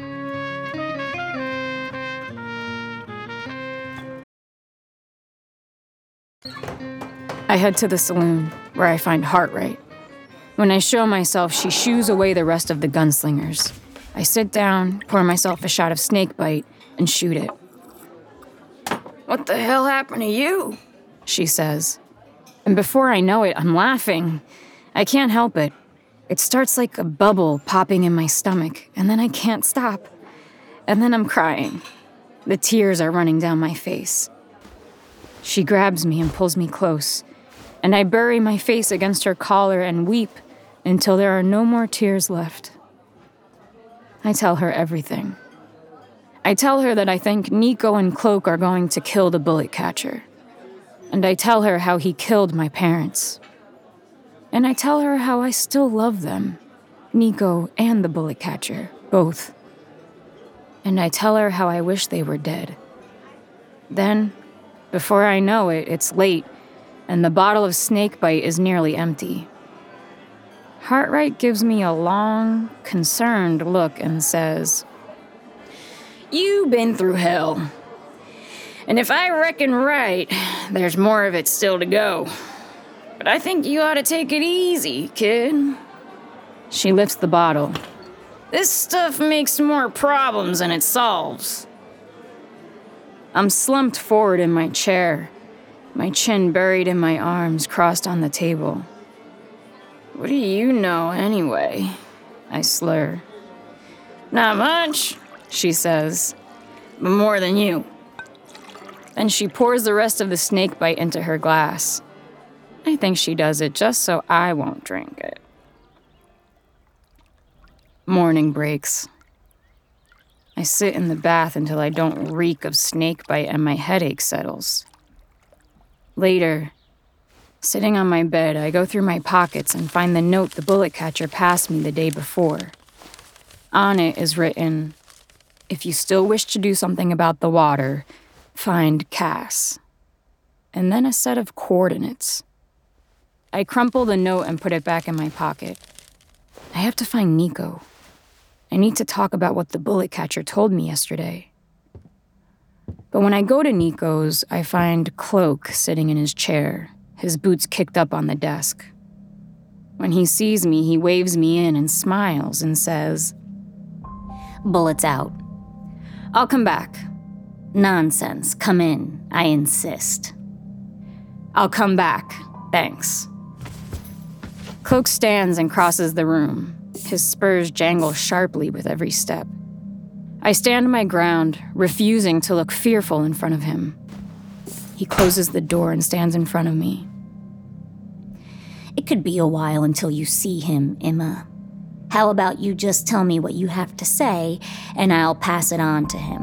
I 7.47 7.55
head 7.55 7.77
to 7.77 7.87
the 7.87 7.97
saloon, 7.97 8.51
where 8.75 8.87
I 8.87 8.97
find 8.97 9.23
Hartright. 9.23 9.77
When 10.59 10.71
I 10.71 10.79
show 10.79 11.07
myself, 11.07 11.53
she 11.53 11.69
shoos 11.69 12.09
away 12.09 12.33
the 12.33 12.43
rest 12.43 12.69
of 12.69 12.81
the 12.81 12.89
gunslingers. 12.89 13.71
I 14.13 14.23
sit 14.23 14.51
down, 14.51 15.01
pour 15.07 15.23
myself 15.23 15.63
a 15.63 15.69
shot 15.69 15.93
of 15.93 16.01
snakebite, 16.01 16.65
and 16.97 17.09
shoot 17.09 17.37
it. 17.37 17.49
What 19.25 19.45
the 19.45 19.55
hell 19.55 19.85
happened 19.85 20.21
to 20.21 20.27
you? 20.27 20.77
She 21.23 21.45
says. 21.45 21.97
And 22.65 22.75
before 22.75 23.09
I 23.09 23.21
know 23.21 23.43
it, 23.43 23.53
I'm 23.55 23.73
laughing. 23.73 24.41
I 24.93 25.05
can't 25.05 25.31
help 25.31 25.55
it. 25.55 25.71
It 26.27 26.41
starts 26.41 26.77
like 26.77 26.97
a 26.97 27.05
bubble 27.05 27.61
popping 27.65 28.03
in 28.03 28.13
my 28.13 28.27
stomach, 28.27 28.89
and 28.97 29.09
then 29.09 29.21
I 29.21 29.29
can't 29.29 29.63
stop. 29.63 30.09
And 30.85 31.01
then 31.01 31.13
I'm 31.13 31.25
crying. 31.25 31.81
The 32.45 32.57
tears 32.57 32.99
are 32.99 33.11
running 33.11 33.39
down 33.39 33.59
my 33.59 33.75
face. 33.75 34.29
She 35.41 35.63
grabs 35.63 36.05
me 36.05 36.19
and 36.19 36.33
pulls 36.33 36.57
me 36.57 36.67
close, 36.67 37.23
and 37.81 37.95
I 37.95 38.03
bury 38.03 38.41
my 38.41 38.57
face 38.57 38.91
against 38.91 39.23
her 39.23 39.35
collar 39.35 39.79
and 39.79 40.05
weep 40.05 40.31
until 40.85 41.17
there 41.17 41.37
are 41.37 41.43
no 41.43 41.65
more 41.65 41.87
tears 41.87 42.29
left. 42.29 42.71
I 44.23 44.33
tell 44.33 44.57
her 44.57 44.71
everything. 44.71 45.35
I 46.43 46.53
tell 46.53 46.81
her 46.81 46.95
that 46.95 47.09
I 47.09 47.17
think 47.17 47.51
Nico 47.51 47.95
and 47.95 48.15
Cloak 48.15 48.47
are 48.47 48.57
going 48.57 48.89
to 48.89 49.01
kill 49.01 49.29
the 49.29 49.39
bullet 49.39 49.71
catcher. 49.71 50.23
And 51.11 51.25
I 51.25 51.35
tell 51.35 51.63
her 51.63 51.79
how 51.79 51.97
he 51.97 52.13
killed 52.13 52.53
my 52.53 52.69
parents. 52.69 53.39
And 54.51 54.65
I 54.65 54.73
tell 54.73 55.01
her 55.01 55.17
how 55.17 55.41
I 55.41 55.51
still 55.51 55.89
love 55.89 56.21
them 56.21 56.57
Nico 57.11 57.69
and 57.77 58.03
the 58.03 58.09
bullet 58.09 58.39
catcher, 58.39 58.91
both. 59.09 59.53
And 60.85 60.99
I 60.99 61.09
tell 61.09 61.35
her 61.37 61.51
how 61.51 61.67
I 61.67 61.81
wish 61.81 62.07
they 62.07 62.23
were 62.23 62.37
dead. 62.37 62.75
Then, 63.89 64.31
before 64.91 65.25
I 65.25 65.39
know 65.39 65.69
it, 65.69 65.87
it's 65.87 66.13
late, 66.13 66.45
and 67.07 67.25
the 67.25 67.29
bottle 67.29 67.65
of 67.65 67.75
snakebite 67.75 68.43
is 68.43 68.59
nearly 68.59 68.95
empty. 68.95 69.47
Hartright 70.83 71.37
gives 71.37 71.63
me 71.63 71.83
a 71.83 71.91
long, 71.91 72.69
concerned 72.83 73.65
look 73.65 73.99
and 73.99 74.23
says, 74.23 74.85
You've 76.31 76.69
been 76.69 76.95
through 76.95 77.15
hell. 77.15 77.71
And 78.87 78.97
if 78.97 79.11
I 79.11 79.29
reckon 79.29 79.73
right, 79.73 80.31
there's 80.71 80.97
more 80.97 81.25
of 81.25 81.35
it 81.35 81.47
still 81.47 81.79
to 81.79 81.85
go. 81.85 82.27
But 83.17 83.27
I 83.27 83.37
think 83.37 83.65
you 83.65 83.81
ought 83.81 83.95
to 83.95 84.03
take 84.03 84.31
it 84.31 84.41
easy, 84.41 85.09
kid. 85.09 85.75
She 86.69 86.93
lifts 86.93 87.15
the 87.15 87.27
bottle. 87.27 87.73
This 88.51 88.69
stuff 88.69 89.19
makes 89.19 89.59
more 89.59 89.89
problems 89.89 90.59
than 90.59 90.71
it 90.71 90.81
solves. 90.81 91.67
I'm 93.33 93.49
slumped 93.49 93.97
forward 93.97 94.39
in 94.39 94.51
my 94.51 94.69
chair, 94.69 95.29
my 95.93 96.09
chin 96.09 96.51
buried 96.51 96.87
in 96.87 96.97
my 96.97 97.19
arms 97.19 97.67
crossed 97.67 98.07
on 98.07 98.21
the 98.21 98.29
table. 98.29 98.85
What 100.19 100.27
do 100.27 100.35
you 100.35 100.73
know, 100.73 101.11
anyway? 101.11 101.91
I 102.51 102.59
slur. 102.59 103.21
Not 104.33 104.57
much, 104.57 105.15
she 105.47 105.71
says, 105.71 106.35
but 106.99 107.11
more 107.11 107.39
than 107.39 107.55
you. 107.55 107.85
Then 109.15 109.29
she 109.29 109.47
pours 109.47 109.85
the 109.85 109.93
rest 109.93 110.19
of 110.19 110.29
the 110.29 110.35
snakebite 110.35 110.97
into 110.97 111.21
her 111.21 111.37
glass. 111.37 112.01
I 112.85 112.97
think 112.97 113.17
she 113.17 113.33
does 113.33 113.61
it 113.61 113.73
just 113.73 114.01
so 114.01 114.21
I 114.27 114.51
won't 114.51 114.83
drink 114.83 115.19
it. 115.19 115.39
Morning 118.05 118.51
breaks. 118.51 119.07
I 120.57 120.63
sit 120.63 120.95
in 120.95 121.07
the 121.07 121.15
bath 121.15 121.55
until 121.55 121.79
I 121.79 121.87
don't 121.87 122.25
reek 122.25 122.65
of 122.65 122.75
snakebite 122.75 123.47
and 123.47 123.63
my 123.63 123.75
headache 123.75 124.19
settles. 124.19 124.85
Later, 126.17 126.73
sitting 127.61 127.97
on 127.97 128.07
my 128.07 128.23
bed, 128.23 128.55
I 128.55 128.71
go 128.71 128.85
through 128.85 129.01
my 129.03 129.19
pockets 129.19 129.73
and 129.73 129.91
find 129.91 130.15
the 130.15 130.21
note 130.21 130.51
the 130.51 130.61
bullet 130.61 130.93
catcher 130.93 131.27
passed 131.27 131.69
me 131.69 131.79
the 131.79 131.91
day 131.91 132.09
before. 132.09 132.71
On 133.71 133.99
it 133.99 134.17
is 134.17 134.37
written 134.37 134.93
If 135.69 135.85
you 135.85 135.93
still 135.93 136.25
wish 136.25 136.45
to 136.45 136.59
do 136.59 136.73
something 136.73 137.11
about 137.11 137.39
the 137.39 137.49
water, 137.49 138.05
find 138.55 139.09
Cass. 139.09 139.79
And 140.73 140.91
then 140.91 141.05
a 141.05 141.13
set 141.13 141.37
of 141.37 141.55
coordinates. 141.55 142.43
I 143.51 143.63
crumple 143.63 144.05
the 144.05 144.17
note 144.17 144.43
and 144.43 144.61
put 144.61 144.71
it 144.71 144.83
back 144.83 145.07
in 145.07 145.15
my 145.15 145.29
pocket. 145.29 145.79
I 146.73 146.79
have 146.79 146.95
to 146.97 147.05
find 147.05 147.35
Nico. 147.35 147.81
I 148.71 148.77
need 148.77 148.95
to 148.97 149.05
talk 149.05 149.33
about 149.33 149.55
what 149.55 149.69
the 149.69 149.79
bullet 149.79 150.11
catcher 150.11 150.43
told 150.43 150.71
me 150.71 150.87
yesterday. 150.87 151.49
But 153.11 153.21
when 153.21 153.33
I 153.33 153.41
go 153.41 153.63
to 153.63 153.73
Nico's, 153.73 154.45
I 154.51 154.61
find 154.61 155.15
Cloak 155.17 155.69
sitting 155.69 156.09
in 156.09 156.17
his 156.17 156.33
chair, 156.33 156.91
his 157.19 157.35
boots 157.35 157.65
kicked 157.65 157.97
up 157.97 158.13
on 158.13 158.27
the 158.27 158.35
desk. 158.35 158.85
When 159.97 160.13
he 160.13 160.25
sees 160.25 160.65
me, 160.65 160.83
he 160.83 160.97
waves 160.97 161.35
me 161.35 161.65
in 161.65 161.75
and 161.75 161.91
smiles 161.91 162.61
and 162.61 162.77
says, 162.77 163.33
Bullets 164.63 165.03
out. 165.03 165.33
I'll 166.33 166.47
come 166.47 166.63
back. 166.63 166.95
Nonsense. 167.73 168.55
Come 168.55 168.79
in. 168.79 169.27
I 169.31 169.43
insist. 169.43 170.33
I'll 171.55 171.69
come 171.69 171.97
back. 171.97 172.33
Thanks. 172.71 173.27
Cloak 174.83 175.07
stands 175.07 175.57
and 175.57 175.69
crosses 175.69 176.13
the 176.13 176.25
room. 176.25 176.77
His 176.95 177.21
spurs 177.21 177.69
jangle 177.69 178.13
sharply 178.13 178.69
with 178.69 178.87
every 178.87 179.11
step. 179.11 179.45
I 180.41 180.53
stand 180.53 180.89
my 180.89 181.03
ground, 181.03 181.61
refusing 181.73 182.39
to 182.41 182.55
look 182.55 182.71
fearful 182.71 183.23
in 183.23 183.33
front 183.33 183.55
of 183.55 183.63
him. 183.63 183.97
He 184.95 185.05
closes 185.05 185.49
the 185.49 185.59
door 185.59 185.91
and 185.91 186.01
stands 186.01 186.33
in 186.33 186.45
front 186.45 186.69
of 186.69 186.75
me. 186.75 187.08
It 188.99 189.07
could 189.07 189.23
be 189.23 189.37
a 189.37 189.47
while 189.47 189.85
until 189.85 190.11
you 190.11 190.25
see 190.25 190.59
him, 190.59 190.97
Emma. 190.99 191.47
How 192.11 192.29
about 192.29 192.59
you 192.59 192.75
just 192.75 193.07
tell 193.07 193.23
me 193.23 193.39
what 193.39 193.53
you 193.53 193.67
have 193.67 193.95
to 193.95 194.03
say, 194.03 194.59
and 194.93 195.13
I'll 195.13 195.35
pass 195.35 195.71
it 195.71 195.79
on 195.79 196.05
to 196.07 196.17
him? 196.17 196.41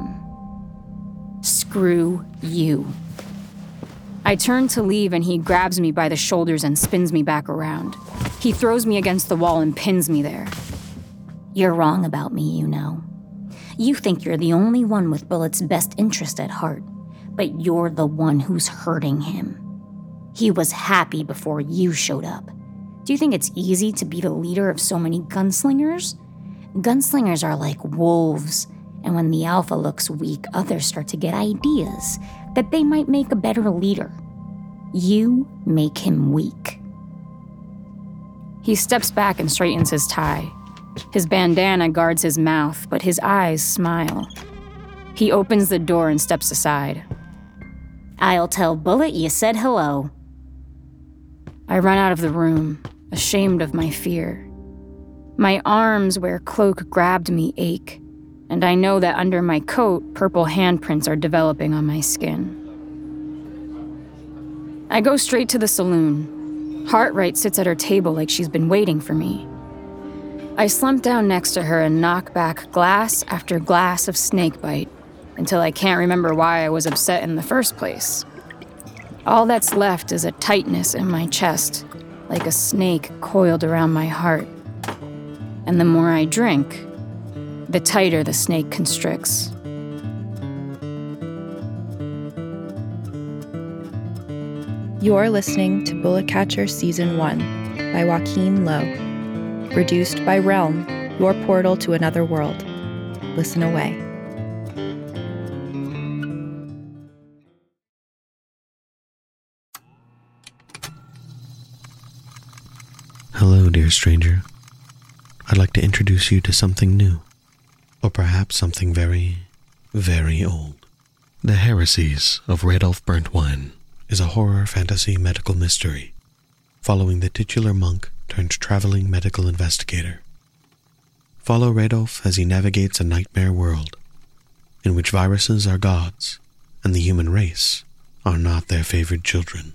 Screw 1.42 2.24
you. 2.40 2.86
I 4.24 4.36
turn 4.36 4.68
to 4.68 4.82
leave, 4.82 5.12
and 5.12 5.22
he 5.22 5.36
grabs 5.36 5.78
me 5.78 5.92
by 5.92 6.08
the 6.08 6.16
shoulders 6.16 6.64
and 6.64 6.78
spins 6.78 7.12
me 7.12 7.22
back 7.22 7.50
around. 7.50 7.94
He 8.40 8.52
throws 8.52 8.86
me 8.86 8.96
against 8.96 9.28
the 9.28 9.36
wall 9.36 9.60
and 9.60 9.76
pins 9.76 10.08
me 10.08 10.22
there. 10.22 10.48
You're 11.52 11.74
wrong 11.74 12.06
about 12.06 12.32
me, 12.32 12.58
you 12.58 12.66
know. 12.66 13.04
You 13.76 13.94
think 13.94 14.24
you're 14.24 14.38
the 14.38 14.54
only 14.54 14.82
one 14.82 15.10
with 15.10 15.28
Bullet's 15.28 15.60
best 15.60 15.92
interest 15.98 16.40
at 16.40 16.50
heart, 16.50 16.82
but 17.36 17.60
you're 17.60 17.90
the 17.90 18.06
one 18.06 18.40
who's 18.40 18.66
hurting 18.66 19.20
him. 19.20 19.65
He 20.36 20.50
was 20.50 20.70
happy 20.70 21.24
before 21.24 21.62
you 21.62 21.92
showed 21.92 22.26
up. 22.26 22.44
Do 23.04 23.12
you 23.14 23.18
think 23.18 23.32
it's 23.32 23.50
easy 23.54 23.90
to 23.92 24.04
be 24.04 24.20
the 24.20 24.28
leader 24.28 24.68
of 24.68 24.78
so 24.78 24.98
many 24.98 25.20
gunslingers? 25.20 26.18
Gunslingers 26.74 27.42
are 27.42 27.56
like 27.56 27.82
wolves, 27.82 28.66
and 29.02 29.14
when 29.14 29.30
the 29.30 29.46
alpha 29.46 29.74
looks 29.74 30.10
weak, 30.10 30.44
others 30.52 30.84
start 30.84 31.08
to 31.08 31.16
get 31.16 31.32
ideas 31.32 32.18
that 32.54 32.70
they 32.70 32.84
might 32.84 33.08
make 33.08 33.32
a 33.32 33.36
better 33.36 33.70
leader. 33.70 34.12
You 34.92 35.48
make 35.64 35.96
him 35.96 36.34
weak. 36.34 36.80
He 38.62 38.74
steps 38.74 39.10
back 39.10 39.40
and 39.40 39.50
straightens 39.50 39.88
his 39.88 40.06
tie. 40.06 40.52
His 41.14 41.24
bandana 41.24 41.88
guards 41.88 42.20
his 42.20 42.36
mouth, 42.36 42.90
but 42.90 43.00
his 43.00 43.18
eyes 43.22 43.64
smile. 43.64 44.28
He 45.14 45.32
opens 45.32 45.70
the 45.70 45.78
door 45.78 46.10
and 46.10 46.20
steps 46.20 46.50
aside. 46.50 47.04
I'll 48.18 48.48
tell 48.48 48.76
Bullet 48.76 49.14
you 49.14 49.30
said 49.30 49.56
hello. 49.56 50.10
I 51.68 51.78
run 51.78 51.98
out 51.98 52.12
of 52.12 52.20
the 52.20 52.30
room, 52.30 52.82
ashamed 53.12 53.62
of 53.62 53.74
my 53.74 53.90
fear. 53.90 54.48
My 55.36 55.60
arms, 55.64 56.18
where 56.18 56.38
Cloak 56.38 56.88
grabbed 56.88 57.30
me, 57.30 57.52
ache 57.56 58.00
and 58.48 58.64
I 58.64 58.74
know 58.74 59.00
that 59.00 59.16
under 59.16 59.42
my 59.42 59.60
coat, 59.60 60.14
purple 60.14 60.46
handprints 60.46 61.08
are 61.08 61.16
developing 61.16 61.74
on 61.74 61.86
my 61.86 62.00
skin. 62.00 62.62
I 64.88 65.00
go 65.00 65.16
straight 65.16 65.48
to 65.50 65.58
the 65.58 65.66
saloon. 65.66 66.86
Hartright 66.86 67.36
sits 67.36 67.58
at 67.58 67.66
her 67.66 67.74
table 67.74 68.12
like 68.12 68.30
she's 68.30 68.48
been 68.48 68.68
waiting 68.68 69.00
for 69.00 69.14
me. 69.14 69.48
I 70.56 70.68
slump 70.68 71.02
down 71.02 71.26
next 71.26 71.52
to 71.52 71.62
her 71.62 71.82
and 71.82 72.00
knock 72.00 72.32
back 72.32 72.70
glass 72.70 73.24
after 73.28 73.58
glass 73.58 74.06
of 74.06 74.16
snakebite 74.16 74.88
until 75.36 75.60
I 75.60 75.72
can't 75.72 75.98
remember 75.98 76.34
why 76.34 76.64
I 76.64 76.68
was 76.70 76.86
upset 76.86 77.24
in 77.24 77.34
the 77.34 77.42
first 77.42 77.76
place. 77.76 78.24
All 79.26 79.44
that's 79.44 79.74
left 79.74 80.12
is 80.12 80.24
a 80.24 80.30
tightness 80.30 80.94
in 80.94 81.08
my 81.08 81.26
chest, 81.26 81.84
like 82.28 82.46
a 82.46 82.52
snake 82.52 83.10
coiled 83.20 83.64
around 83.64 83.92
my 83.92 84.06
heart. 84.06 84.46
And 85.66 85.80
the 85.80 85.84
more 85.84 86.10
I 86.10 86.26
drink, 86.26 86.86
the 87.68 87.80
tighter 87.80 88.22
the 88.22 88.32
snake 88.32 88.70
constricts. 88.70 89.50
You're 95.02 95.28
listening 95.28 95.82
to 95.86 96.00
Bullet 96.00 96.28
Catcher 96.28 96.68
Season 96.68 97.18
1 97.18 97.92
by 97.92 98.04
Joaquin 98.04 98.64
Lowe. 98.64 99.68
Produced 99.72 100.24
by 100.24 100.38
Realm, 100.38 100.86
your 101.18 101.34
portal 101.46 101.76
to 101.78 101.94
another 101.94 102.24
world. 102.24 102.64
Listen 103.36 103.64
away. 103.64 104.05
Dear 113.86 113.90
stranger. 113.92 114.42
I'd 115.46 115.58
like 115.58 115.72
to 115.74 115.80
introduce 115.80 116.32
you 116.32 116.40
to 116.40 116.52
something 116.52 116.96
new 116.96 117.20
or 118.02 118.10
perhaps 118.10 118.56
something 118.56 118.92
very, 118.92 119.46
very 119.94 120.44
old. 120.44 120.74
The 121.44 121.54
Heresies 121.54 122.40
of 122.48 122.62
Radolf 122.62 123.00
Burntwine 123.04 123.70
is 124.08 124.18
a 124.18 124.34
horror 124.34 124.66
fantasy 124.66 125.16
medical 125.16 125.56
mystery 125.56 126.12
following 126.82 127.20
the 127.20 127.28
titular 127.28 127.72
monk 127.72 128.10
turned 128.28 128.50
traveling 128.50 129.08
medical 129.08 129.46
investigator. 129.46 130.20
Follow 131.38 131.72
Radolf 131.72 132.26
as 132.26 132.34
he 132.34 132.44
navigates 132.44 132.98
a 132.98 133.04
nightmare 133.04 133.52
world 133.52 133.96
in 134.82 134.96
which 134.96 135.10
viruses 135.12 135.64
are 135.64 135.78
gods 135.78 136.40
and 136.82 136.92
the 136.92 137.06
human 137.08 137.28
race 137.28 137.84
are 138.24 138.36
not 138.36 138.66
their 138.66 138.82
favored 138.82 139.22
children. 139.22 139.74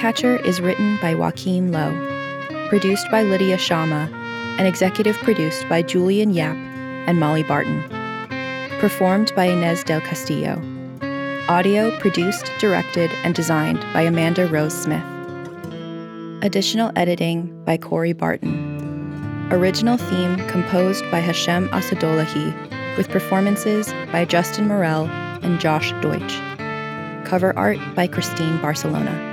Catcher 0.00 0.36
is 0.46 0.62
written 0.62 0.96
by 1.02 1.14
Joaquin 1.14 1.72
Lowe, 1.72 1.92
produced 2.70 3.10
by 3.10 3.22
Lydia 3.22 3.58
Shama, 3.58 4.08
and 4.56 4.66
executive 4.66 5.14
produced 5.18 5.68
by 5.68 5.82
Julian 5.82 6.30
Yap 6.30 6.56
and 7.06 7.20
Molly 7.20 7.42
Barton. 7.42 7.82
Performed 8.80 9.30
by 9.36 9.44
Inez 9.44 9.84
del 9.84 10.00
Castillo. 10.00 10.58
Audio 11.50 11.90
produced, 11.98 12.50
directed, 12.58 13.10
and 13.24 13.34
designed 13.34 13.80
by 13.92 14.00
Amanda 14.00 14.46
Rose 14.46 14.72
Smith. 14.72 15.04
Additional 16.42 16.92
editing 16.96 17.62
by 17.66 17.76
Corey 17.76 18.14
Barton. 18.14 19.48
Original 19.50 19.98
theme 19.98 20.38
composed 20.48 21.04
by 21.10 21.18
Hashem 21.18 21.68
Assadullahi, 21.74 22.96
with 22.96 23.10
performances 23.10 23.92
by 24.10 24.24
Justin 24.24 24.66
Morel 24.66 25.10
and 25.42 25.60
Josh 25.60 25.92
Deutsch. 26.00 26.40
Cover 27.28 27.54
art 27.54 27.78
by 27.94 28.06
Christine 28.06 28.58
Barcelona. 28.62 29.29